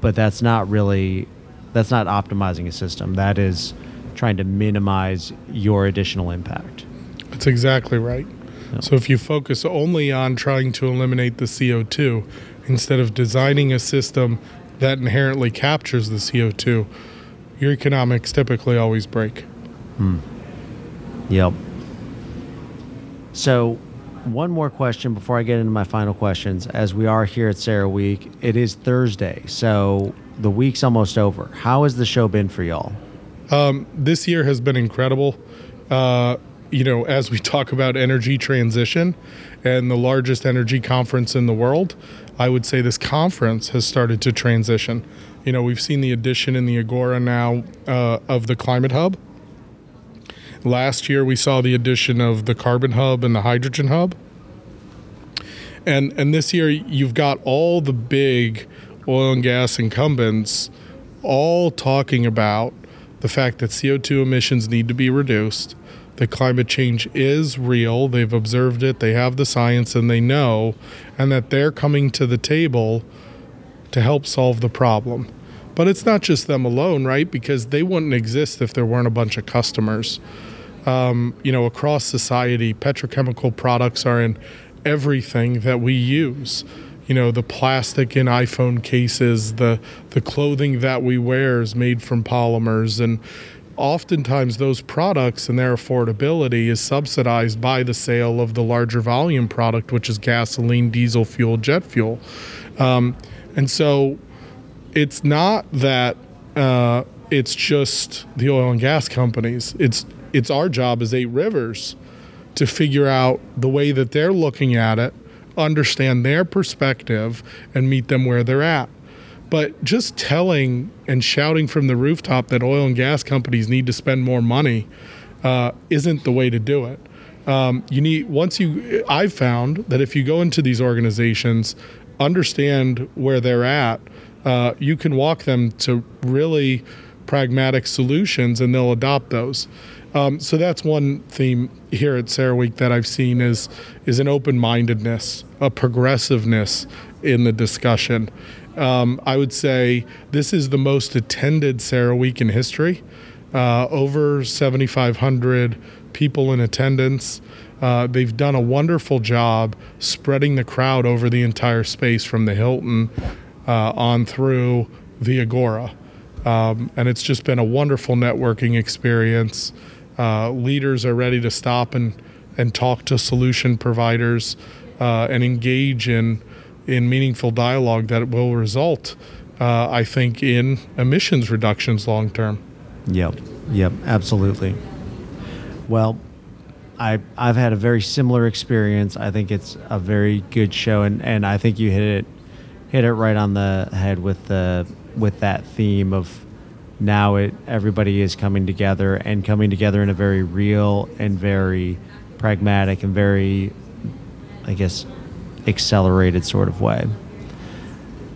But 0.00 0.14
that's 0.14 0.42
not 0.42 0.68
really 0.68 1.26
that's 1.72 1.90
not 1.90 2.06
optimizing 2.06 2.66
a 2.66 2.72
system. 2.72 3.14
That 3.14 3.38
is 3.38 3.74
trying 4.14 4.36
to 4.38 4.44
minimize 4.44 5.32
your 5.50 5.86
additional 5.86 6.30
impact. 6.30 6.86
That's 7.30 7.46
exactly 7.46 7.98
right. 7.98 8.26
Yep. 8.72 8.84
So 8.84 8.94
if 8.96 9.08
you 9.08 9.18
focus 9.18 9.64
only 9.64 10.12
on 10.12 10.36
trying 10.36 10.72
to 10.72 10.86
eliminate 10.86 11.38
the 11.38 11.46
CO2 11.46 12.24
instead 12.66 13.00
of 13.00 13.14
designing 13.14 13.72
a 13.72 13.78
system 13.78 14.38
that 14.78 14.98
inherently 14.98 15.50
captures 15.50 16.10
the 16.10 16.16
CO2, 16.16 16.86
your 17.58 17.72
economics 17.72 18.32
typically 18.32 18.76
always 18.76 19.06
break. 19.06 19.40
Hmm. 19.96 20.18
Yep. 21.28 21.52
So, 23.32 23.78
one 24.24 24.50
more 24.50 24.68
question 24.68 25.14
before 25.14 25.38
I 25.38 25.42
get 25.42 25.58
into 25.58 25.70
my 25.70 25.84
final 25.84 26.12
questions. 26.12 26.66
As 26.68 26.92
we 26.92 27.06
are 27.06 27.24
here 27.24 27.48
at 27.48 27.56
CERAWeek, 27.56 28.32
it 28.42 28.56
is 28.56 28.74
Thursday, 28.74 29.42
so 29.46 30.14
the 30.38 30.50
week's 30.50 30.82
almost 30.82 31.16
over. 31.16 31.46
How 31.54 31.84
has 31.84 31.96
the 31.96 32.04
show 32.04 32.28
been 32.28 32.48
for 32.48 32.62
y'all? 32.62 32.92
Um, 33.50 33.86
this 33.94 34.28
year 34.28 34.44
has 34.44 34.60
been 34.60 34.76
incredible. 34.76 35.36
Uh, 35.90 36.36
you 36.70 36.84
know, 36.84 37.04
as 37.04 37.30
we 37.30 37.38
talk 37.38 37.72
about 37.72 37.96
energy 37.96 38.36
transition 38.36 39.14
and 39.64 39.90
the 39.90 39.96
largest 39.96 40.44
energy 40.44 40.80
conference 40.80 41.34
in 41.34 41.46
the 41.46 41.52
world, 41.52 41.96
I 42.38 42.48
would 42.48 42.66
say 42.66 42.80
this 42.80 42.98
conference 42.98 43.70
has 43.70 43.86
started 43.86 44.20
to 44.22 44.32
transition. 44.32 45.04
You 45.44 45.52
know, 45.52 45.62
we've 45.62 45.80
seen 45.80 46.00
the 46.00 46.12
addition 46.12 46.56
in 46.56 46.66
the 46.66 46.78
Agora 46.78 47.20
now 47.20 47.64
uh, 47.86 48.18
of 48.28 48.46
the 48.46 48.56
Climate 48.56 48.92
Hub. 48.92 49.16
Last 50.64 51.08
year, 51.08 51.24
we 51.24 51.36
saw 51.36 51.60
the 51.60 51.74
addition 51.74 52.20
of 52.20 52.46
the 52.46 52.54
Carbon 52.54 52.92
Hub 52.92 53.24
and 53.24 53.34
the 53.34 53.42
Hydrogen 53.42 53.88
Hub. 53.88 54.14
And, 55.86 56.12
and 56.18 56.34
this 56.34 56.52
year, 56.52 56.68
you've 56.68 57.14
got 57.14 57.38
all 57.44 57.80
the 57.80 57.92
big 57.92 58.68
oil 59.06 59.32
and 59.32 59.42
gas 59.42 59.78
incumbents 59.78 60.70
all 61.22 61.70
talking 61.70 62.26
about 62.26 62.74
the 63.20 63.28
fact 63.28 63.58
that 63.58 63.70
CO2 63.70 64.22
emissions 64.22 64.68
need 64.68 64.86
to 64.88 64.94
be 64.94 65.08
reduced 65.10 65.74
that 66.18 66.30
climate 66.30 66.66
change 66.66 67.08
is 67.14 67.58
real. 67.58 68.08
They've 68.08 68.32
observed 68.32 68.82
it, 68.82 69.00
they 69.00 69.12
have 69.12 69.36
the 69.36 69.46
science, 69.46 69.94
and 69.94 70.10
they 70.10 70.20
know, 70.20 70.74
and 71.16 71.30
that 71.32 71.50
they're 71.50 71.72
coming 71.72 72.10
to 72.10 72.26
the 72.26 72.38
table 72.38 73.04
to 73.92 74.00
help 74.00 74.26
solve 74.26 74.60
the 74.60 74.68
problem. 74.68 75.32
But 75.74 75.86
it's 75.86 76.04
not 76.04 76.22
just 76.22 76.48
them 76.48 76.64
alone, 76.64 77.04
right? 77.04 77.30
Because 77.30 77.66
they 77.66 77.84
wouldn't 77.84 78.12
exist 78.12 78.60
if 78.60 78.74
there 78.74 78.84
weren't 78.84 79.06
a 79.06 79.10
bunch 79.10 79.36
of 79.36 79.46
customers. 79.46 80.18
Um, 80.86 81.34
you 81.44 81.52
know, 81.52 81.66
across 81.66 82.04
society, 82.04 82.74
petrochemical 82.74 83.54
products 83.54 84.04
are 84.04 84.20
in 84.20 84.36
everything 84.84 85.60
that 85.60 85.80
we 85.80 85.94
use. 85.94 86.64
You 87.06 87.14
know, 87.14 87.30
the 87.30 87.44
plastic 87.44 88.16
in 88.16 88.26
iPhone 88.26 88.82
cases, 88.82 89.54
the 89.54 89.78
the 90.10 90.20
clothing 90.20 90.80
that 90.80 91.02
we 91.02 91.16
wear 91.16 91.62
is 91.62 91.74
made 91.74 92.02
from 92.02 92.24
polymers, 92.24 93.00
and 93.00 93.20
oftentimes 93.78 94.56
those 94.56 94.80
products 94.80 95.48
and 95.48 95.58
their 95.58 95.74
affordability 95.74 96.66
is 96.66 96.80
subsidized 96.80 97.60
by 97.60 97.82
the 97.82 97.94
sale 97.94 98.40
of 98.40 98.54
the 98.54 98.62
larger 98.62 99.00
volume 99.00 99.48
product, 99.48 99.92
which 99.92 100.10
is 100.10 100.18
gasoline, 100.18 100.90
diesel 100.90 101.24
fuel, 101.24 101.56
jet 101.56 101.84
fuel. 101.84 102.18
Um, 102.78 103.16
and 103.56 103.70
so 103.70 104.18
it's 104.94 105.24
not 105.24 105.70
that 105.72 106.16
uh, 106.56 107.04
it's 107.30 107.54
just 107.54 108.26
the 108.36 108.50
oil 108.50 108.70
and 108.70 108.80
gas 108.80 109.08
companies. 109.08 109.74
It's 109.78 110.04
it's 110.32 110.50
our 110.50 110.68
job 110.68 111.00
as 111.00 111.14
Eight 111.14 111.26
Rivers 111.26 111.96
to 112.54 112.66
figure 112.66 113.06
out 113.06 113.40
the 113.56 113.68
way 113.68 113.92
that 113.92 114.10
they're 114.10 114.32
looking 114.32 114.74
at 114.74 114.98
it, 114.98 115.14
understand 115.56 116.24
their 116.24 116.44
perspective, 116.44 117.42
and 117.74 117.88
meet 117.88 118.08
them 118.08 118.24
where 118.24 118.42
they're 118.42 118.62
at. 118.62 118.88
But 119.50 119.82
just 119.82 120.16
telling 120.16 120.90
and 121.06 121.24
shouting 121.24 121.66
from 121.66 121.86
the 121.86 121.96
rooftop 121.96 122.48
that 122.48 122.62
oil 122.62 122.86
and 122.86 122.94
gas 122.94 123.22
companies 123.22 123.68
need 123.68 123.86
to 123.86 123.92
spend 123.92 124.22
more 124.22 124.42
money 124.42 124.86
uh, 125.42 125.72
isn't 125.90 126.24
the 126.24 126.32
way 126.32 126.50
to 126.50 126.58
do 126.58 126.84
it. 126.84 127.00
Um, 127.46 127.82
you 127.90 128.00
need 128.00 128.28
once 128.28 128.60
you. 128.60 129.04
I've 129.08 129.32
found 129.32 129.78
that 129.88 130.00
if 130.00 130.14
you 130.14 130.22
go 130.22 130.42
into 130.42 130.60
these 130.60 130.80
organizations, 130.80 131.76
understand 132.20 133.08
where 133.14 133.40
they're 133.40 133.64
at, 133.64 134.00
uh, 134.44 134.74
you 134.78 134.96
can 134.96 135.16
walk 135.16 135.44
them 135.44 135.72
to 135.72 136.04
really 136.22 136.84
pragmatic 137.26 137.86
solutions, 137.86 138.60
and 138.60 138.74
they'll 138.74 138.92
adopt 138.92 139.30
those. 139.30 139.66
Um, 140.14 140.40
so 140.40 140.56
that's 140.56 140.84
one 140.84 141.20
theme 141.28 141.70
here 141.90 142.16
at 142.16 142.26
CERAWeek 142.26 142.76
that 142.76 142.92
I've 142.92 143.06
seen 143.06 143.40
is 143.40 143.68
is 144.04 144.18
an 144.18 144.28
open 144.28 144.58
mindedness, 144.58 145.44
a 145.60 145.70
progressiveness 145.70 146.86
in 147.22 147.44
the 147.44 147.52
discussion. 147.52 148.28
Um, 148.78 149.20
I 149.24 149.36
would 149.36 149.52
say 149.52 150.06
this 150.30 150.52
is 150.52 150.70
the 150.70 150.78
most 150.78 151.16
attended 151.16 151.78
CERAWeek 151.78 152.40
in 152.40 152.50
history. 152.50 153.02
Uh, 153.52 153.88
over 153.88 154.44
7,500 154.44 155.76
people 156.12 156.52
in 156.52 156.60
attendance. 156.60 157.40
Uh, 157.80 158.06
they've 158.06 158.36
done 158.36 158.54
a 158.54 158.60
wonderful 158.60 159.20
job 159.20 159.76
spreading 159.98 160.56
the 160.56 160.64
crowd 160.64 161.06
over 161.06 161.30
the 161.30 161.42
entire 161.42 161.84
space 161.84 162.24
from 162.24 162.44
the 162.44 162.54
Hilton 162.54 163.08
uh, 163.66 163.92
on 163.92 164.26
through 164.26 164.88
the 165.20 165.40
Agora. 165.40 165.94
Um, 166.44 166.90
and 166.96 167.08
it's 167.08 167.22
just 167.22 167.44
been 167.44 167.58
a 167.58 167.64
wonderful 167.64 168.16
networking 168.16 168.78
experience. 168.78 169.72
Uh, 170.18 170.50
leaders 170.50 171.04
are 171.04 171.14
ready 171.14 171.40
to 171.40 171.50
stop 171.50 171.94
and, 171.94 172.20
and 172.56 172.74
talk 172.74 173.04
to 173.04 173.18
solution 173.18 173.78
providers 173.78 174.56
uh, 175.00 175.28
and 175.30 175.44
engage 175.44 176.08
in, 176.08 176.42
in 176.88 177.08
meaningful 177.08 177.50
dialogue 177.50 178.08
that 178.08 178.28
will 178.30 178.56
result, 178.56 179.14
uh, 179.60 179.88
I 179.90 180.02
think, 180.04 180.42
in 180.42 180.78
emissions 180.96 181.50
reductions 181.50 182.08
long 182.08 182.30
term. 182.30 182.58
Yep. 183.06 183.40
Yep. 183.70 183.92
Absolutely. 184.04 184.74
Well, 185.88 186.18
I 186.98 187.20
I've 187.36 187.56
had 187.56 187.72
a 187.72 187.76
very 187.76 188.00
similar 188.00 188.46
experience. 188.46 189.16
I 189.16 189.30
think 189.30 189.50
it's 189.50 189.76
a 189.88 189.98
very 189.98 190.40
good 190.50 190.74
show, 190.74 191.02
and, 191.02 191.22
and 191.22 191.46
I 191.46 191.58
think 191.58 191.78
you 191.78 191.90
hit 191.90 192.02
it 192.02 192.26
hit 192.88 193.04
it 193.04 193.12
right 193.12 193.36
on 193.36 193.54
the 193.54 193.88
head 193.92 194.18
with 194.18 194.48
the 194.48 194.86
with 195.16 195.40
that 195.40 195.64
theme 195.64 196.12
of 196.12 196.44
now 197.00 197.36
it 197.36 197.54
everybody 197.66 198.20
is 198.20 198.34
coming 198.34 198.66
together 198.66 199.14
and 199.16 199.44
coming 199.44 199.70
together 199.70 200.02
in 200.02 200.08
a 200.08 200.14
very 200.14 200.42
real 200.42 201.08
and 201.18 201.38
very 201.38 201.98
pragmatic 202.38 203.02
and 203.02 203.14
very 203.14 203.72
I 204.64 204.74
guess 204.74 205.04
accelerated 205.66 206.44
sort 206.44 206.68
of 206.68 206.80
way 206.80 207.06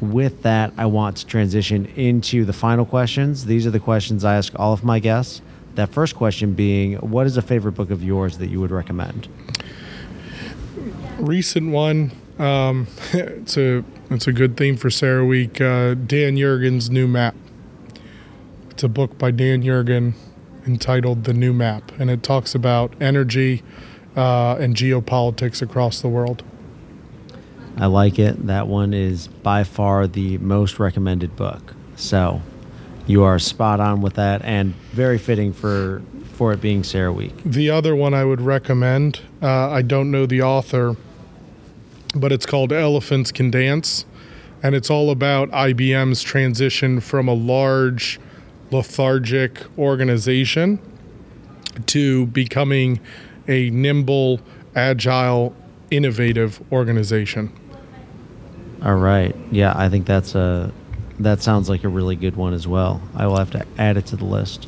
with 0.02 0.42
that, 0.42 0.72
I 0.76 0.86
want 0.86 1.18
to 1.18 1.26
transition 1.26 1.86
into 1.94 2.44
the 2.44 2.52
final 2.52 2.84
questions. 2.84 3.46
These 3.46 3.66
are 3.66 3.70
the 3.70 3.80
questions 3.80 4.24
I 4.24 4.36
ask 4.36 4.52
all 4.58 4.72
of 4.72 4.82
my 4.82 4.98
guests. 4.98 5.40
That 5.76 5.90
first 5.90 6.16
question 6.16 6.54
being, 6.54 6.96
what 6.96 7.24
is 7.24 7.36
a 7.36 7.42
favorite 7.42 7.72
book 7.72 7.90
of 7.90 8.02
yours 8.02 8.38
that 8.38 8.48
you 8.48 8.60
would 8.60 8.72
recommend? 8.72 9.28
Recent 11.18 11.70
one. 11.70 12.10
Um, 12.38 12.88
it's 13.12 13.56
a 13.56 13.84
it's 14.10 14.26
a 14.26 14.32
good 14.32 14.56
theme 14.56 14.76
for 14.76 14.88
CERAWeek. 14.88 15.60
Uh, 15.60 15.94
Dan 15.94 16.36
Yergin's 16.36 16.90
New 16.90 17.06
Map. 17.06 17.36
It's 18.70 18.82
a 18.82 18.88
book 18.88 19.16
by 19.18 19.30
Dan 19.30 19.62
Yergin 19.62 20.14
entitled 20.66 21.24
The 21.24 21.32
New 21.32 21.52
Map, 21.52 21.92
and 21.98 22.10
it 22.10 22.22
talks 22.22 22.54
about 22.54 22.94
energy 23.00 23.62
uh, 24.16 24.56
and 24.56 24.74
geopolitics 24.74 25.62
across 25.62 26.00
the 26.00 26.08
world. 26.08 26.42
I 27.76 27.86
like 27.86 28.18
it. 28.18 28.46
That 28.46 28.68
one 28.68 28.92
is 28.94 29.28
by 29.28 29.64
far 29.64 30.06
the 30.06 30.38
most 30.38 30.78
recommended 30.78 31.36
book. 31.36 31.74
So 31.96 32.42
you 33.06 33.22
are 33.22 33.38
spot 33.38 33.80
on 33.80 34.00
with 34.00 34.14
that 34.14 34.42
and 34.42 34.74
very 34.92 35.18
fitting 35.18 35.52
for 35.52 36.02
for 36.32 36.52
it 36.52 36.60
being 36.60 36.82
CERAWeek. 36.82 37.42
The 37.44 37.70
other 37.70 37.94
one 37.94 38.14
I 38.14 38.24
would 38.24 38.40
recommend, 38.40 39.20
uh, 39.42 39.70
I 39.70 39.82
don't 39.82 40.10
know 40.10 40.26
the 40.26 40.42
author, 40.42 40.96
but 42.16 42.32
it's 42.32 42.46
called 42.46 42.72
Elephants 42.72 43.30
Can 43.30 43.50
Dance. 43.50 44.06
And 44.62 44.74
it's 44.74 44.90
all 44.90 45.10
about 45.10 45.50
IBM's 45.50 46.22
transition 46.22 47.00
from 47.00 47.28
a 47.28 47.34
large, 47.34 48.20
lethargic 48.70 49.60
organization 49.76 50.78
to 51.86 52.26
becoming 52.26 53.00
a 53.48 53.70
nimble, 53.70 54.40
agile, 54.74 55.54
innovative 55.90 56.62
organization. 56.72 57.52
All 58.84 58.96
right. 58.96 59.34
Yeah, 59.52 59.72
I 59.76 59.88
think 59.88 60.06
that's 60.06 60.34
a 60.34 60.72
that 61.20 61.40
sounds 61.40 61.68
like 61.68 61.84
a 61.84 61.88
really 61.88 62.16
good 62.16 62.34
one 62.34 62.52
as 62.52 62.66
well. 62.66 63.00
I 63.14 63.26
will 63.26 63.36
have 63.36 63.52
to 63.52 63.64
add 63.78 63.96
it 63.96 64.06
to 64.06 64.16
the 64.16 64.24
list. 64.24 64.66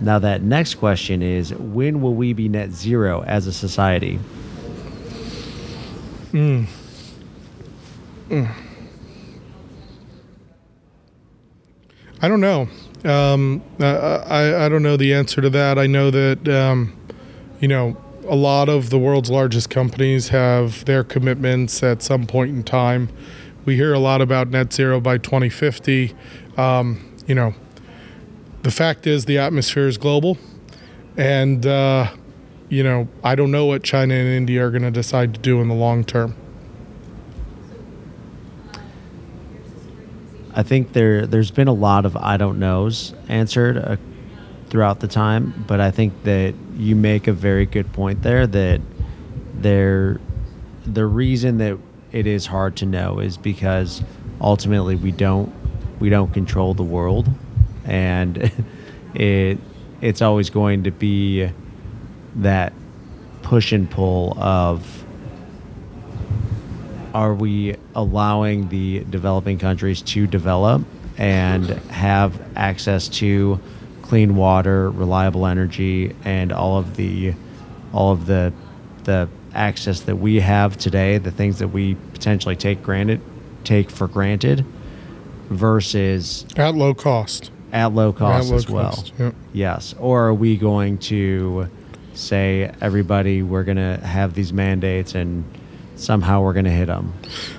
Now 0.00 0.18
that 0.20 0.42
next 0.42 0.76
question 0.76 1.22
is 1.22 1.52
when 1.52 2.00
will 2.00 2.14
we 2.14 2.32
be 2.32 2.48
net 2.48 2.70
zero 2.70 3.22
as 3.24 3.46
a 3.46 3.52
society? 3.52 4.18
Mm. 6.32 6.66
Mm. 8.30 8.50
I 12.22 12.28
don't 12.28 12.40
know. 12.40 12.68
Um, 13.04 13.62
I, 13.78 14.64
I 14.64 14.68
don't 14.68 14.82
know 14.82 14.96
the 14.96 15.12
answer 15.12 15.42
to 15.42 15.50
that. 15.50 15.78
I 15.78 15.86
know 15.86 16.10
that 16.10 16.48
um, 16.48 16.96
you 17.60 17.68
know 17.68 17.96
a 18.26 18.36
lot 18.36 18.70
of 18.70 18.88
the 18.88 18.98
world's 18.98 19.28
largest 19.28 19.68
companies 19.68 20.28
have 20.28 20.84
their 20.86 21.04
commitments 21.04 21.82
at 21.82 22.02
some 22.02 22.26
point 22.26 22.56
in 22.56 22.62
time 22.62 23.10
we 23.64 23.76
hear 23.76 23.92
a 23.92 23.98
lot 23.98 24.20
about 24.20 24.48
net 24.48 24.72
zero 24.72 25.00
by 25.00 25.18
2050. 25.18 26.14
Um, 26.56 27.14
you 27.26 27.34
know, 27.34 27.54
the 28.62 28.70
fact 28.70 29.06
is 29.06 29.24
the 29.24 29.38
atmosphere 29.38 29.86
is 29.86 29.98
global, 29.98 30.38
and 31.16 31.64
uh, 31.66 32.12
you 32.68 32.82
know 32.82 33.08
I 33.22 33.34
don't 33.34 33.50
know 33.50 33.66
what 33.66 33.82
China 33.82 34.14
and 34.14 34.28
India 34.28 34.64
are 34.64 34.70
going 34.70 34.82
to 34.82 34.90
decide 34.90 35.34
to 35.34 35.40
do 35.40 35.60
in 35.60 35.68
the 35.68 35.74
long 35.74 36.04
term. 36.04 36.34
I 40.54 40.62
think 40.62 40.92
there 40.92 41.26
there's 41.26 41.50
been 41.50 41.68
a 41.68 41.72
lot 41.72 42.04
of 42.04 42.16
I 42.16 42.36
don't 42.36 42.58
knows 42.58 43.14
answered 43.28 43.78
uh, 43.78 43.96
throughout 44.68 45.00
the 45.00 45.08
time, 45.08 45.64
but 45.66 45.80
I 45.80 45.90
think 45.90 46.24
that 46.24 46.54
you 46.76 46.96
make 46.96 47.28
a 47.28 47.32
very 47.32 47.66
good 47.66 47.92
point 47.92 48.22
there 48.22 48.46
that 48.46 48.80
there 49.54 50.20
the 50.86 51.06
reason 51.06 51.58
that 51.58 51.78
it 52.12 52.26
is 52.26 52.46
hard 52.46 52.76
to 52.76 52.86
know 52.86 53.20
is 53.20 53.36
because 53.36 54.02
ultimately 54.40 54.96
we 54.96 55.12
don't 55.12 55.52
we 56.00 56.08
don't 56.08 56.32
control 56.32 56.74
the 56.74 56.82
world. 56.82 57.28
And 57.84 58.50
it 59.14 59.58
it's 60.00 60.22
always 60.22 60.50
going 60.50 60.84
to 60.84 60.90
be 60.90 61.50
that 62.36 62.72
push 63.42 63.72
and 63.72 63.90
pull 63.90 64.38
of 64.40 65.04
are 67.12 67.34
we 67.34 67.76
allowing 67.94 68.68
the 68.68 69.00
developing 69.10 69.58
countries 69.58 70.00
to 70.00 70.26
develop 70.26 70.82
and 71.18 71.68
have 71.90 72.40
access 72.56 73.08
to 73.08 73.60
clean 74.02 74.36
water, 74.36 74.90
reliable 74.90 75.46
energy, 75.46 76.14
and 76.24 76.52
all 76.52 76.78
of 76.78 76.96
the 76.96 77.34
all 77.92 78.12
of 78.12 78.26
the 78.26 78.52
the 79.04 79.28
access 79.54 80.00
that 80.02 80.16
we 80.16 80.40
have 80.40 80.76
today, 80.76 81.18
the 81.18 81.30
things 81.30 81.58
that 81.58 81.68
we 81.68 81.94
potentially 82.12 82.56
take 82.56 82.82
granted, 82.82 83.20
take 83.64 83.90
for 83.90 84.06
granted, 84.06 84.64
versus 85.48 86.46
at 86.56 86.74
low 86.74 86.94
cost. 86.94 87.50
At 87.72 87.92
low 87.92 88.12
cost 88.12 88.46
at 88.46 88.50
low 88.50 88.56
as 88.56 88.68
well. 88.68 88.90
Cost, 88.90 89.12
yep. 89.18 89.34
Yes. 89.52 89.94
Or 89.98 90.26
are 90.26 90.34
we 90.34 90.56
going 90.56 90.98
to 90.98 91.68
say 92.14 92.72
everybody 92.80 93.42
we're 93.42 93.64
going 93.64 93.76
to 93.76 93.98
have 94.04 94.34
these 94.34 94.52
mandates 94.52 95.14
and 95.14 95.44
somehow 95.96 96.42
we're 96.42 96.52
going 96.52 96.64
to 96.64 96.70
hit 96.70 96.86
them? 96.86 97.12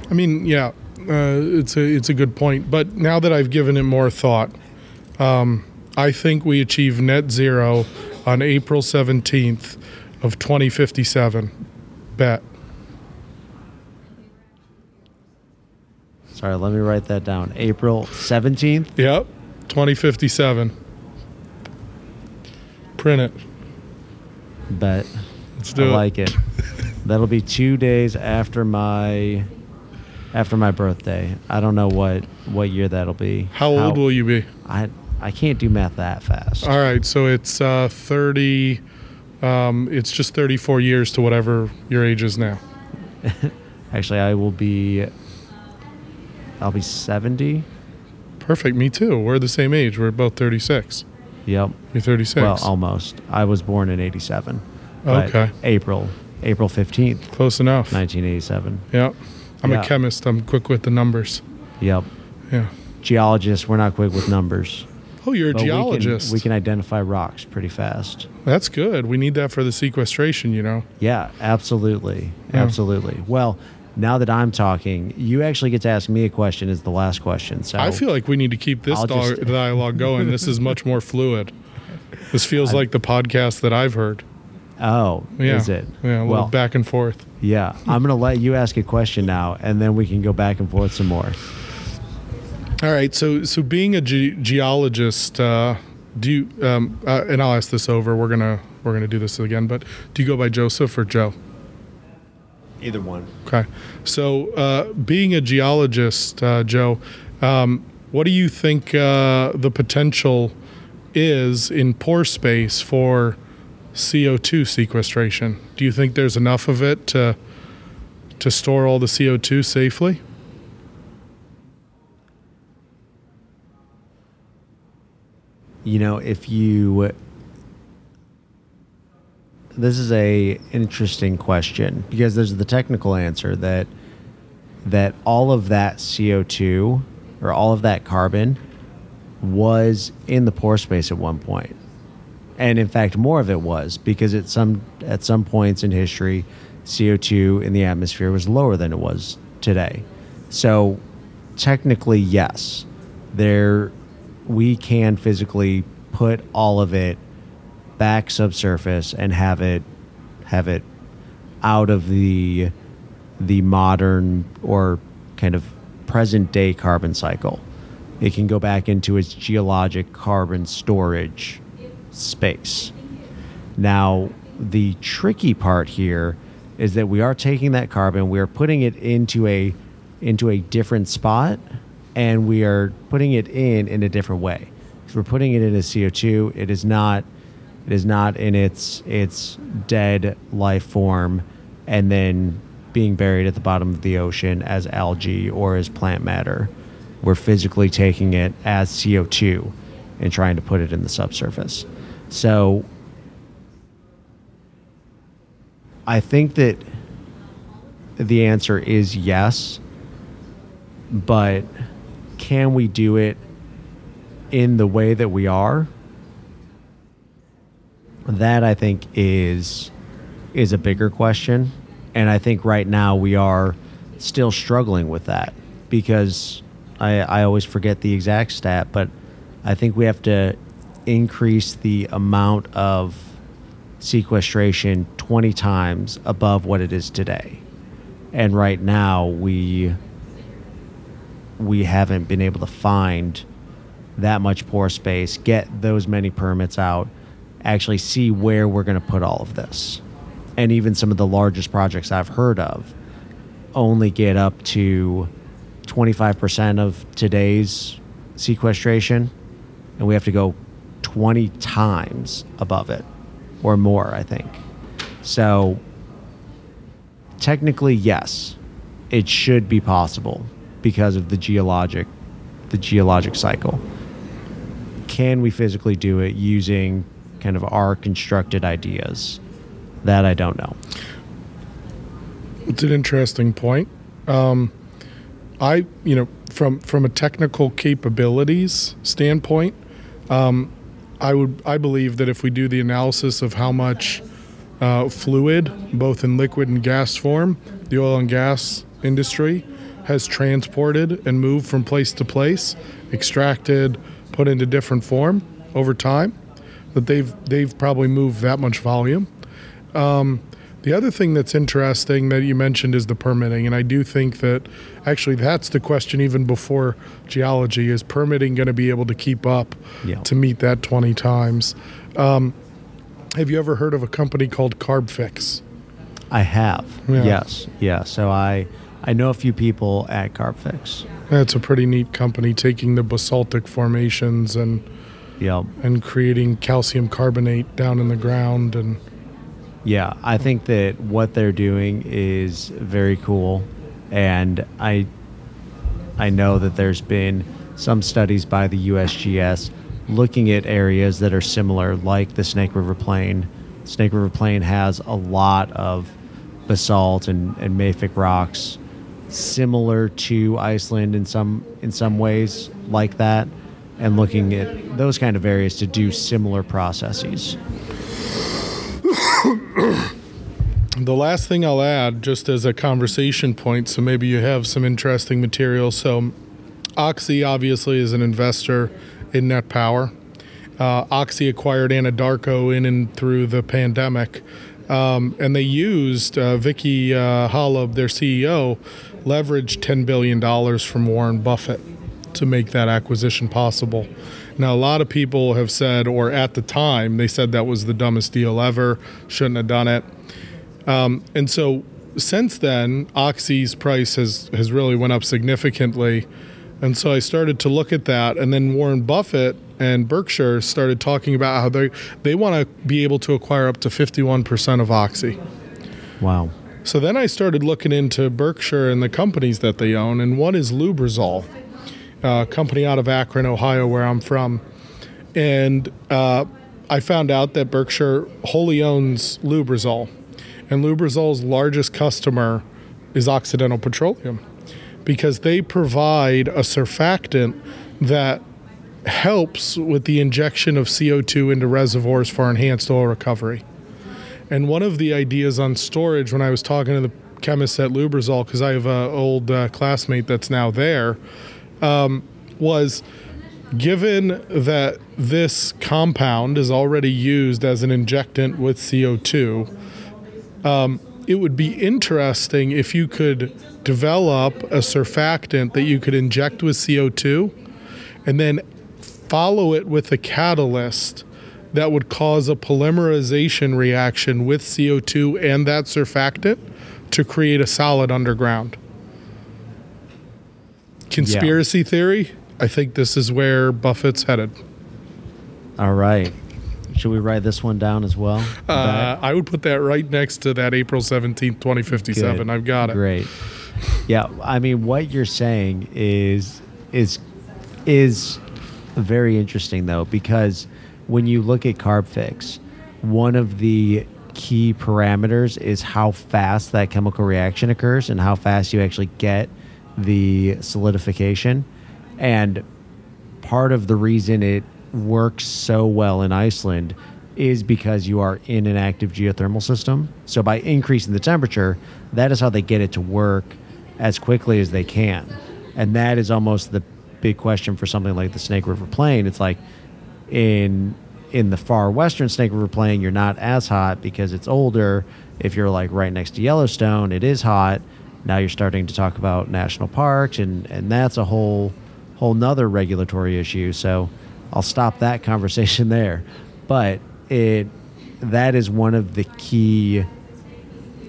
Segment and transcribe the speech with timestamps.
[0.09, 2.69] I mean, yeah, uh, it's a it's a good point.
[2.69, 4.51] But now that I've given it more thought,
[5.19, 5.65] um,
[5.97, 7.85] I think we achieve net zero
[8.25, 9.77] on April seventeenth
[10.23, 11.51] of 2057
[12.17, 12.43] bet.
[16.33, 17.53] Sorry, let me write that down.
[17.55, 18.97] April 17th?
[18.97, 19.27] Yep,
[19.67, 20.75] 2057.
[22.97, 23.31] Print it.
[24.79, 25.05] Bet.
[25.57, 25.91] Let's do I it.
[25.91, 26.35] like it.
[27.05, 29.43] That'll be two days after my
[30.33, 31.35] after my birthday.
[31.49, 33.43] I don't know what what year that'll be.
[33.53, 34.45] How old will you be?
[34.65, 34.89] I
[35.19, 36.67] I can't do math that fast.
[36.67, 38.79] All right, so it's uh, 30.
[39.41, 42.59] Um, it's just 34 years to whatever your age is now.
[43.93, 45.05] Actually, I will be.
[46.59, 47.63] I'll be 70.
[48.39, 48.75] Perfect.
[48.75, 49.17] Me too.
[49.17, 49.97] We're the same age.
[49.97, 51.05] We're both 36.
[51.45, 51.71] Yep.
[51.93, 52.35] You're 36.
[52.41, 53.19] Well, almost.
[53.29, 54.61] I was born in 87.
[55.05, 55.49] Okay.
[55.63, 56.07] April,
[56.43, 57.91] April 15th, Close enough.
[57.91, 58.79] 1987.
[58.93, 59.15] Yep.
[59.63, 59.81] I'm Yeah.
[59.81, 60.25] a chemist.
[60.27, 61.41] I'm quick with the numbers.
[61.79, 62.03] Yep.
[62.51, 62.67] Yeah.
[63.01, 64.85] Geologists, we're not quick with numbers.
[65.25, 66.33] Oh, you're a but we can- geologist.
[66.33, 68.27] We can, identify rocks pretty fast.
[68.45, 69.05] That's good.
[69.05, 70.83] We need that for the sequestration, you know.
[70.99, 72.31] Yeah, absolutely.
[72.53, 72.63] Yeah.
[72.63, 73.23] Absolutely.
[73.27, 73.57] Well,
[73.95, 77.21] now that I'm talking, you actually get to ask me a question as the last
[77.21, 77.63] question.
[77.63, 80.31] So I feel like we need to keep this dialogue going.
[80.31, 81.51] This is much more fluid.
[82.31, 84.23] This feels like the podcast that I've heard.
[84.79, 85.57] Oh, Yeah.
[85.57, 85.85] is it?
[86.01, 87.25] Yeah, a little well, back and forth.
[87.41, 87.75] yeah.
[87.87, 90.59] I'm going to let you ask a question now, and then we can go back
[90.59, 91.31] and forth some more.
[92.83, 93.13] All right.
[93.13, 95.75] So, so being a ge- geologist, uh,
[96.19, 96.65] do you?
[96.65, 98.15] Um, uh, and I'll ask this over.
[98.15, 99.67] We're gonna we're gonna do this again.
[99.67, 99.83] But
[100.15, 101.33] do you go by Joseph or Joe?
[102.81, 103.27] Either one.
[103.45, 103.69] Okay.
[104.03, 106.99] So, uh, being a geologist, uh, Joe,
[107.43, 110.51] um, what do you think uh, the potential
[111.13, 113.37] is in pore space for
[113.93, 115.59] CO2 sequestration?
[115.75, 117.37] Do you think there's enough of it to
[118.39, 120.19] to store all the CO2 safely?
[125.83, 127.11] You know if you
[129.77, 133.87] this is a interesting question because there's the technical answer that
[134.85, 137.01] that all of that CO2
[137.41, 138.57] or all of that carbon
[139.41, 141.75] was in the pore space at one point.
[142.57, 146.45] And in fact more of it was because at some at some points in history
[146.85, 150.03] CO2 in the atmosphere was lower than it was today.
[150.49, 150.99] So
[151.57, 152.85] technically yes,
[153.33, 153.91] there
[154.51, 157.17] we can physically put all of it
[157.97, 159.83] back subsurface and have it
[160.45, 160.83] have it
[161.63, 162.71] out of the
[163.39, 164.99] the modern or
[165.37, 165.63] kind of
[166.05, 167.59] present day carbon cycle.
[168.19, 171.59] It can go back into its geologic carbon storage
[172.11, 172.91] space.
[173.77, 174.29] Now,
[174.59, 176.37] the tricky part here
[176.77, 179.73] is that we are taking that carbon, we are putting it into a
[180.19, 181.59] into a different spot,
[182.15, 184.67] and we are putting it in in a different way.
[185.13, 186.55] we're putting it in as CO2.
[186.55, 187.23] It is not
[187.87, 189.57] it is not in its its
[189.87, 191.41] dead life form,
[191.87, 192.59] and then
[192.93, 196.69] being buried at the bottom of the ocean as algae or as plant matter.
[197.23, 199.71] We're physically taking it as CO2
[200.19, 201.85] and trying to put it in the subsurface.
[202.29, 202.83] So
[206.05, 206.77] I think that
[208.17, 209.79] the answer is yes,
[211.11, 211.63] but
[212.41, 213.37] can we do it
[214.49, 215.87] in the way that we are?
[218.25, 219.91] That I think is
[220.53, 221.71] is a bigger question,
[222.13, 223.75] and I think right now we are
[224.17, 225.53] still struggling with that
[225.89, 226.61] because
[226.99, 229.09] I I always forget the exact stat, but
[229.63, 230.55] I think we have to
[231.05, 233.15] increase the amount of
[233.99, 237.59] sequestration 20 times above what it is today.
[238.33, 239.95] And right now we
[241.63, 243.43] we haven't been able to find
[244.17, 247.07] that much pore space, get those many permits out,
[247.63, 250.01] actually see where we're going to put all of this.
[250.57, 252.93] And even some of the largest projects I've heard of
[253.73, 255.27] only get up to
[255.83, 257.99] 25% of today's
[258.35, 259.29] sequestration,
[259.97, 260.53] and we have to go
[261.03, 263.05] 20 times above it
[263.63, 264.47] or more, I think.
[265.21, 265.79] So,
[267.39, 268.55] technically, yes,
[269.09, 270.45] it should be possible
[270.81, 272.07] because of the geologic
[272.71, 273.79] the geologic cycle.
[275.07, 277.05] Can we physically do it using
[277.41, 279.39] kind of our constructed ideas?
[280.05, 280.75] That I don't know.
[282.65, 283.89] It's an interesting point.
[284.27, 284.71] Um,
[285.59, 289.75] I, you know, from from a technical capabilities standpoint,
[290.29, 290.71] um,
[291.19, 294.23] I would I believe that if we do the analysis of how much
[294.79, 297.57] uh, fluid, both in liquid and gas form,
[297.89, 299.65] the oil and gas industry
[300.11, 302.75] has transported and moved from place to place,
[303.13, 303.97] extracted,
[304.33, 305.41] put into different form
[305.73, 306.33] over time,
[306.93, 309.27] that they've they've probably moved that much volume.
[310.83, 314.39] The other thing that's interesting that you mentioned is the permitting, and I do think
[314.39, 314.67] that
[315.05, 316.95] actually that's the question even before
[317.27, 320.15] geology is permitting going to be able to keep up Yeah.
[320.23, 321.75] to meet that 20 times.
[322.15, 322.55] Um,
[323.35, 325.61] have you ever heard of a company called CarbFix?
[326.31, 326.85] I have.
[327.07, 327.23] Yeah.
[327.25, 327.67] Yes.
[327.79, 328.03] Yeah.
[328.03, 328.65] So I
[329.03, 331.05] I know a few people at CarbFix.
[331.29, 334.83] That's a pretty neat company taking the basaltic formations and
[335.39, 335.65] Yep.
[335.81, 338.97] and creating calcium carbonate down in the ground and
[339.83, 343.63] Yeah, I think that what they're doing is very cool,
[344.11, 345.07] and I
[346.19, 347.43] I know that there's been
[347.75, 349.71] some studies by the USGS
[350.07, 353.47] looking at areas that are similar, like the Snake River Plain.
[353.85, 356.07] Snake River Plain has a lot of
[356.67, 358.77] basalt and, and mafic rocks,
[359.33, 363.47] similar to Iceland in some in some ways, like that,
[363.99, 367.57] and looking at those kind of areas to do similar processes.
[370.97, 374.83] The last thing I'll add, just as a conversation point, so maybe you have some
[374.83, 375.89] interesting material.
[375.89, 376.31] So,
[376.97, 378.91] Oxy obviously is an investor
[379.33, 380.11] in Net Power.
[380.77, 384.41] Uh, Oxy acquired Anadarko in and through the pandemic,
[384.89, 388.77] um, and they used uh, Vicki uh, Hollub, their CEO,
[389.23, 391.79] leveraged $10 billion from Warren Buffett
[392.35, 394.07] to make that acquisition possible.
[394.57, 397.85] Now, a lot of people have said, or at the time, they said that was
[397.85, 400.03] the dumbest deal ever, shouldn't have done it.
[400.87, 401.83] Um, and so
[402.17, 406.27] since then, Oxy's price has, has really went up significantly.
[406.81, 408.37] And so I started to look at that.
[408.37, 411.89] And then Warren Buffett and Berkshire started talking about how they,
[412.23, 415.39] they want to be able to acquire up to 51% of Oxy.
[416.19, 416.49] Wow.
[416.83, 420.55] So then I started looking into Berkshire and the companies that they own, and one
[420.55, 421.45] is Lubrizol,
[422.23, 424.61] a company out of Akron, Ohio, where I'm from.
[425.35, 426.45] And uh,
[426.89, 430.09] I found out that Berkshire wholly owns Lubrizol,
[430.71, 432.63] and Lubrizol's largest customer
[433.13, 434.43] is Occidental Petroleum
[435.05, 437.59] because they provide a surfactant
[437.99, 438.41] that
[439.05, 443.63] helps with the injection of CO2 into reservoirs for enhanced oil recovery.
[444.51, 447.89] And one of the ideas on storage, when I was talking to the chemist at
[447.91, 451.17] Lubrizol, because I have an old uh, classmate that's now there,
[451.81, 452.21] um,
[452.59, 453.01] was
[453.77, 459.73] given that this compound is already used as an injectant with CO2,
[460.65, 466.61] um, it would be interesting if you could develop a surfactant that you could inject
[466.61, 467.51] with CO2
[468.25, 468.59] and then
[469.29, 471.23] follow it with a catalyst
[471.73, 476.59] that would cause a polymerization reaction with CO2 and that surfactant
[477.11, 478.77] to create a solid underground.
[481.09, 482.31] Conspiracy theory?
[482.59, 484.51] I think this is where Buffett's headed.
[485.79, 486.31] All right.
[486.95, 488.45] Should we write this one down as well?
[488.67, 492.37] Uh, I would put that right next to that April 17th, 2057.
[492.37, 492.49] Good.
[492.49, 492.93] I've got it.
[492.93, 493.27] Great.
[494.07, 496.61] Yeah, I mean, what you're saying is
[496.91, 497.19] is
[497.85, 498.37] is
[498.95, 500.67] very interesting though because
[501.11, 502.57] when you look at CarbFix,
[503.01, 508.71] one of the key parameters is how fast that chemical reaction occurs and how fast
[508.71, 509.49] you actually get
[509.97, 511.65] the solidification.
[512.17, 512.63] And
[513.41, 516.95] part of the reason it works so well in Iceland
[517.35, 520.07] is because you are in an active geothermal system.
[520.25, 521.77] So by increasing the temperature,
[522.13, 523.43] that is how they get it to work
[523.99, 525.27] as quickly as they can.
[525.75, 526.81] And that is almost the
[527.19, 529.27] big question for something like the Snake River Plain.
[529.27, 529.57] It's like
[530.31, 530.95] in
[531.31, 535.05] in the far western Snake River Plain, you're not as hot because it's older.
[535.39, 537.81] If you're like right next to Yellowstone, it is hot.
[538.25, 541.73] Now you're starting to talk about national parks and and that's a whole
[542.15, 543.71] whole nother regulatory issue.
[543.71, 544.09] So
[544.53, 546.23] I'll stop that conversation there.
[546.67, 547.67] But it
[548.21, 550.03] that is one of the key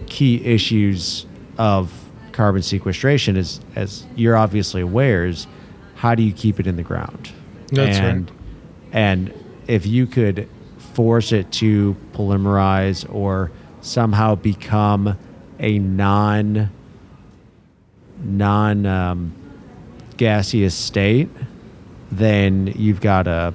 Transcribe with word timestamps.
key 0.07 0.45
issues 0.45 1.27
of 1.59 1.93
carbon 2.33 2.63
sequestration 2.63 3.37
is 3.37 3.61
as 3.77 4.07
you're 4.17 4.37
obviously 4.37 4.81
aware 4.81 5.27
is 5.27 5.47
how 5.95 6.15
do 6.15 6.23
you 6.23 6.33
keep 6.33 6.59
it 6.59 6.67
in 6.67 6.77
the 6.77 6.83
ground? 6.83 7.31
That's 7.71 7.99
and 7.99 8.31
right. 8.31 8.39
And 8.93 9.33
if 9.67 9.87
you 9.87 10.07
could 10.07 10.49
force 10.95 11.33
it 11.33 11.51
to 11.53 11.97
polymerize 12.13 13.13
or 13.13 13.51
somehow 13.81 14.35
become 14.35 15.19
a 15.59 15.79
non 15.79 16.71
non 18.19 18.87
um, 18.87 19.33
gaseous 20.17 20.75
state, 20.75 21.29
then 22.11 22.67
you've 22.77 23.01
got 23.01 23.27
a, 23.27 23.55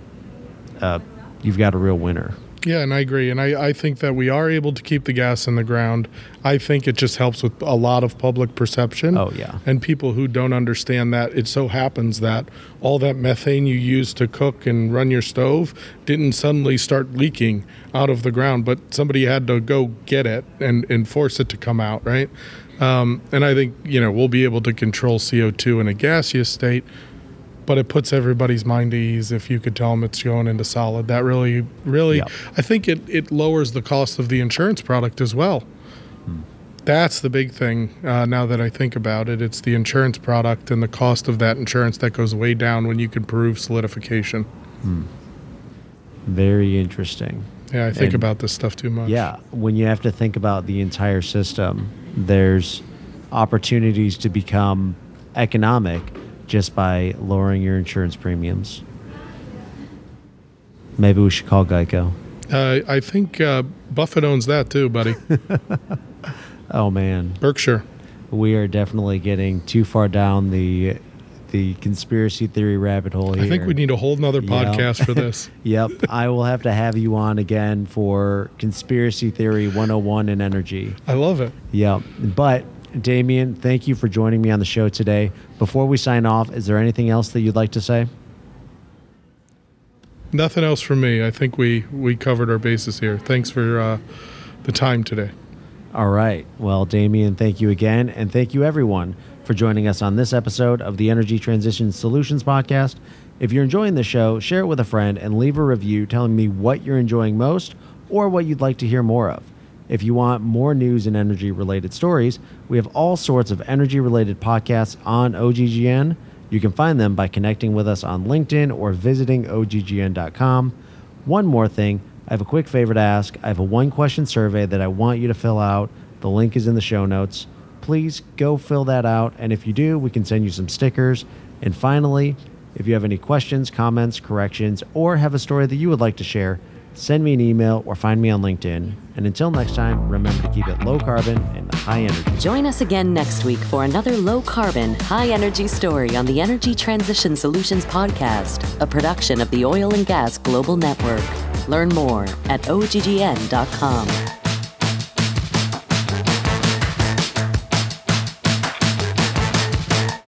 a 0.82 1.02
you've 1.42 1.58
got 1.58 1.74
a 1.74 1.78
real 1.78 1.98
winner. 1.98 2.34
Yeah, 2.68 2.82
and 2.82 2.94
I 2.94 3.00
agree. 3.00 3.30
And 3.30 3.40
I, 3.40 3.68
I 3.68 3.74
think 3.74 4.00
that 4.00 4.14
we 4.14 4.28
are 4.28 4.50
able 4.50 4.74
to 4.74 4.84
keep 4.84 5.06
the 5.06 5.14
gas 5.14 5.48
in 5.48 5.56
the 5.56 5.64
ground. 5.64 6.10
I 6.44 6.58
think 6.58 6.86
it 6.86 6.98
just 6.98 7.16
helps 7.16 7.42
with 7.42 7.62
a 7.62 7.76
lot 7.76 8.04
of 8.04 8.18
public 8.18 8.56
perception. 8.56 9.18
Oh, 9.18 9.32
yeah. 9.34 9.60
And 9.66 9.82
people 9.82 10.12
who 10.12 10.28
don't 10.28 10.52
understand 10.52 11.14
that 11.14 11.32
it 11.32 11.48
so 11.48 11.70
happens 11.70 12.20
that 12.20 12.50
all 12.82 13.00
that 13.00 13.16
methane 13.16 13.68
you 13.68 13.76
use 13.78 14.14
to 14.16 14.28
cook 14.28 14.68
and 14.68 14.94
run 14.94 15.10
your 15.10 15.22
stove 15.22 15.74
didn't 16.06 16.34
suddenly 16.34 16.78
start 16.78 17.14
leaking 17.14 17.64
out 17.94 18.10
of 18.10 18.24
the 18.24 18.32
ground, 18.32 18.66
but 18.66 18.94
somebody 18.94 19.26
had 19.26 19.48
to 19.48 19.62
go 19.62 19.86
get 20.06 20.28
it 20.28 20.44
and, 20.60 20.86
and 20.92 21.08
force 21.08 21.40
it 21.40 21.48
to 21.48 21.58
come 21.58 21.80
out, 21.80 22.06
right? 22.06 22.30
Um, 22.82 23.22
and 23.32 23.46
I 23.46 23.54
think, 23.56 23.76
you 23.86 24.02
know, 24.02 24.12
we'll 24.12 24.28
be 24.28 24.44
able 24.44 24.62
to 24.62 24.74
control 24.74 25.20
CO2 25.20 25.80
in 25.80 25.88
a 25.88 25.94
gaseous 25.94 26.50
state, 26.50 26.84
but 27.68 27.78
it 27.78 27.88
puts 27.90 28.12
everybody's 28.14 28.66
mind 28.66 28.94
at 28.94 28.98
ease 28.98 29.32
if 29.32 29.50
you 29.52 29.60
could 29.60 29.76
tell 29.76 29.92
them 29.92 30.04
it's 30.04 30.24
going 30.24 30.48
into 30.48 30.64
solid. 30.64 31.08
That 31.08 31.24
really, 31.24 31.68
really, 31.86 32.18
Yep. 32.18 32.32
I 32.58 32.62
think 32.64 32.88
it, 32.88 33.02
it 33.08 33.30
lowers 33.30 33.74
the 33.74 33.82
cost 33.84 34.18
of 34.18 34.30
the 34.30 34.40
insurance 34.40 34.82
product 34.82 35.22
as 35.22 35.36
well. 35.36 35.64
That's 36.86 37.20
the 37.20 37.30
big 37.30 37.52
thing 37.52 37.94
uh, 38.06 38.26
now 38.26 38.46
that 38.46 38.62
I 38.62 38.70
think 38.70 38.96
about 38.96 39.28
it. 39.28 39.42
It's 39.42 39.60
the 39.60 39.76
insurance 39.76 40.18
product 40.18 40.72
and 40.72 40.82
the 40.82 40.88
cost 40.88 41.28
of 41.28 41.38
that 41.40 41.58
insurance 41.58 41.98
that 41.98 42.12
goes 42.12 42.34
way 42.34 42.54
down 42.54 42.88
when 42.88 42.98
you 42.98 43.10
can 43.10 43.26
prove 43.26 43.60
solidification. 43.60 44.46
Very 46.26 46.80
interesting. 46.80 47.44
Yeah, 47.74 47.88
I 47.88 47.92
think 47.92 48.14
And- 48.14 48.16
about 48.16 48.40
this 48.40 48.54
stuff 48.54 48.78
too 48.78 48.90
much. 48.90 49.10
Yeah, 49.10 49.36
when 49.52 49.76
you 49.76 49.86
have 49.86 50.00
to 50.02 50.12
think 50.12 50.38
about 50.38 50.66
the 50.66 50.80
entire 50.80 51.22
system, 51.22 51.90
there's 52.16 52.82
opportunities 53.34 54.18
to 54.20 54.30
become 54.30 54.96
economic 55.36 56.02
just 56.48 56.74
by 56.76 57.14
lowering 57.20 57.62
your 57.62 57.78
insurance 57.78 58.16
premiums. 58.16 58.82
Maybe 60.98 61.22
we 61.22 61.30
should 61.30 61.46
call 61.48 61.66
Geico. 61.66 62.12
Uh, 62.52 62.80
I 62.88 63.00
think 63.02 63.40
uh, 63.42 63.62
Buffett 63.92 64.24
owns 64.24 64.46
that 64.48 64.70
too, 64.70 64.90
buddy. 64.90 65.16
Oh 66.70 66.92
man, 66.92 67.34
Berkshire. 67.40 67.84
we 68.30 68.54
are 68.56 68.68
definitely 68.68 69.20
getting 69.20 69.62
too 69.62 69.86
far 69.86 70.10
down 70.10 70.52
the 70.52 70.98
the 71.52 71.76
conspiracy 71.76 72.46
theory 72.48 72.76
rabbit 72.78 73.14
hole 73.14 73.32
here. 73.34 73.46
I 73.46 73.48
think 73.48 73.66
we 73.66 73.74
need 73.74 73.90
a 73.90 73.96
whole 73.96 74.18
nother 74.18 74.42
podcast 74.42 75.06
for 75.06 75.14
this. 75.16 75.50
Yep, 75.64 75.92
I 76.10 76.28
will 76.28 76.44
have 76.44 76.64
to 76.64 76.74
have 76.74 76.98
you 76.98 77.16
on 77.16 77.38
again 77.40 77.86
for 77.86 78.52
conspiracy 78.60 79.32
theory 79.32 79.68
101 79.68 80.28
in 80.28 80.42
energy. 80.42 80.94
I 81.08 81.14
love 81.14 81.40
it. 81.40 81.54
Yep. 81.72 82.02
But 82.20 82.66
Damian, 83.02 83.56
thank 83.56 83.88
you 83.88 83.96
for 83.96 84.08
joining 84.08 84.42
me 84.42 84.52
on 84.52 84.60
the 84.60 84.66
show 84.66 84.90
today. 84.90 85.32
Before 85.60 85.86
we 85.86 85.98
sign 85.98 86.26
off, 86.26 86.52
is 86.52 86.66
there 86.66 86.78
anything 86.78 87.10
else 87.10 87.30
that 87.30 87.42
you'd 87.42 87.56
like 87.56 87.72
to 87.72 87.82
say? 87.82 88.08
Nothing 90.34 90.64
else 90.64 90.82
from 90.82 91.02
me. 91.02 91.26
I 91.26 91.32
think 91.32 91.58
we 91.58 91.86
we 91.92 92.16
covered 92.16 92.50
our 92.50 92.58
bases 92.58 93.00
here. 93.00 93.18
Thanks 93.18 93.50
for 93.50 93.80
uh, 93.80 93.98
the 94.64 94.72
time 94.72 95.04
today. 95.04 95.32
All 95.94 96.10
right. 96.10 96.46
Well, 96.60 96.86
Damian, 96.86 97.36
thank 97.36 97.62
you 97.62 97.70
again. 97.70 98.10
And 98.10 98.32
thank 98.32 98.54
you, 98.54 98.64
everyone, 98.64 99.16
for 99.46 99.54
joining 99.54 99.88
us 99.88 100.02
on 100.02 100.18
this 100.18 100.34
episode 100.34 100.82
of 100.82 100.98
the 100.98 101.10
Energy 101.10 101.40
Transition 101.40 101.92
Solutions 101.92 102.44
Podcast. 102.44 102.98
If 103.40 103.52
you're 103.52 103.64
enjoying 103.64 103.96
the 103.96 104.04
show, 104.04 104.40
share 104.40 104.62
it 104.62 104.68
with 104.68 104.80
a 104.80 104.84
friend 104.84 105.18
and 105.18 105.40
leave 105.40 105.58
a 105.58 105.64
review 105.64 106.06
telling 106.06 106.36
me 106.36 106.50
what 106.50 106.84
you're 106.84 106.98
enjoying 106.98 107.38
most 107.38 107.76
or 108.10 108.28
what 108.30 108.46
you'd 108.46 108.62
like 108.62 108.78
to 108.78 108.88
hear 108.88 109.02
more 109.02 109.30
of. 109.30 109.44
If 109.90 110.04
you 110.04 110.14
want 110.14 110.44
more 110.44 110.74
news 110.74 111.08
and 111.08 111.16
energy 111.16 111.52
related 111.52 111.94
stories, 111.94 112.40
we 112.68 112.78
have 112.78 112.88
all 112.88 113.16
sorts 113.16 113.52
of 113.52 113.62
energy 113.62 114.00
related 114.00 114.40
podcasts 114.40 114.98
on 115.06 115.34
OGGN. 115.34 116.18
You 116.50 116.60
can 116.60 116.72
find 116.72 117.00
them 117.00 117.16
by 117.16 117.28
connecting 117.28 117.74
with 117.74 117.88
us 117.88 118.04
on 118.04 118.26
LinkedIn 118.26 118.78
or 118.78 118.92
visiting 118.92 119.46
OGGN.com. 119.46 120.74
One 121.26 121.46
more 121.46 121.68
thing 121.68 122.02
I 122.28 122.34
have 122.34 122.42
a 122.42 122.46
quick 122.46 122.68
favor 122.68 122.94
to 122.94 123.00
ask. 123.00 123.38
I 123.42 123.48
have 123.48 123.60
a 123.60 123.64
one 123.64 123.90
question 123.90 124.26
survey 124.26 124.66
that 124.66 124.82
I 124.82 124.88
want 124.88 125.20
you 125.20 125.30
to 125.30 125.34
fill 125.34 125.60
out. 125.60 125.90
The 126.20 126.30
link 126.30 126.58
is 126.58 126.68
in 126.68 126.76
the 126.76 126.82
show 126.82 127.06
notes. 127.06 127.48
Please 127.80 128.22
go 128.36 128.58
fill 128.58 128.84
that 128.86 129.06
out. 129.06 129.34
And 129.38 129.54
if 129.54 129.66
you 129.66 129.72
do, 129.72 129.98
we 129.98 130.10
can 130.10 130.26
send 130.26 130.44
you 130.44 130.50
some 130.50 130.68
stickers. 130.68 131.24
And 131.62 131.74
finally, 131.74 132.36
if 132.76 132.86
you 132.86 132.94
have 132.94 133.06
any 133.06 133.18
questions, 133.18 133.72
comments, 133.72 134.20
corrections, 134.20 134.84
or 134.94 135.16
have 135.16 135.34
a 135.34 135.40
story 135.40 135.68
that 135.68 135.76
you 135.76 135.90
would 135.90 136.02
like 136.02 136.18
to 136.18 136.24
share, 136.26 136.60
send 136.98 137.24
me 137.24 137.34
an 137.34 137.40
email 137.40 137.84
or 137.86 137.96
find 137.96 138.22
me 138.22 138.30
on 138.30 138.42
LinkedIn. 138.42 138.94
And 139.16 139.26
until 139.26 139.50
next 139.50 139.76
time, 139.76 140.10
remember 140.10 140.42
to 140.44 140.50
keep 140.54 140.68
it 140.68 140.84
low 140.84 141.00
carbon 141.00 141.38
and 141.56 141.74
high 141.74 142.02
energy. 142.02 142.38
Join 142.40 142.66
us 142.66 142.82
again 142.82 143.14
next 143.14 143.46
week 143.46 143.60
for 143.60 143.84
another 143.84 144.16
low 144.18 144.42
carbon, 144.42 144.94
high 144.96 145.30
energy 145.30 145.68
story 145.68 146.16
on 146.16 146.26
the 146.26 146.40
Energy 146.40 146.76
Transition 146.76 147.36
Solutions 147.36 147.86
Podcast, 147.86 148.80
a 148.82 148.88
production 148.88 149.42
of 149.42 149.50
the 149.52 149.66
Oil 149.66 149.94
and 149.94 150.06
Gas 150.06 150.38
Global 150.38 150.78
Network. 150.78 151.24
Learn 151.68 151.90
more 151.90 152.24
at 152.50 152.62
oggn.com. 152.64 154.37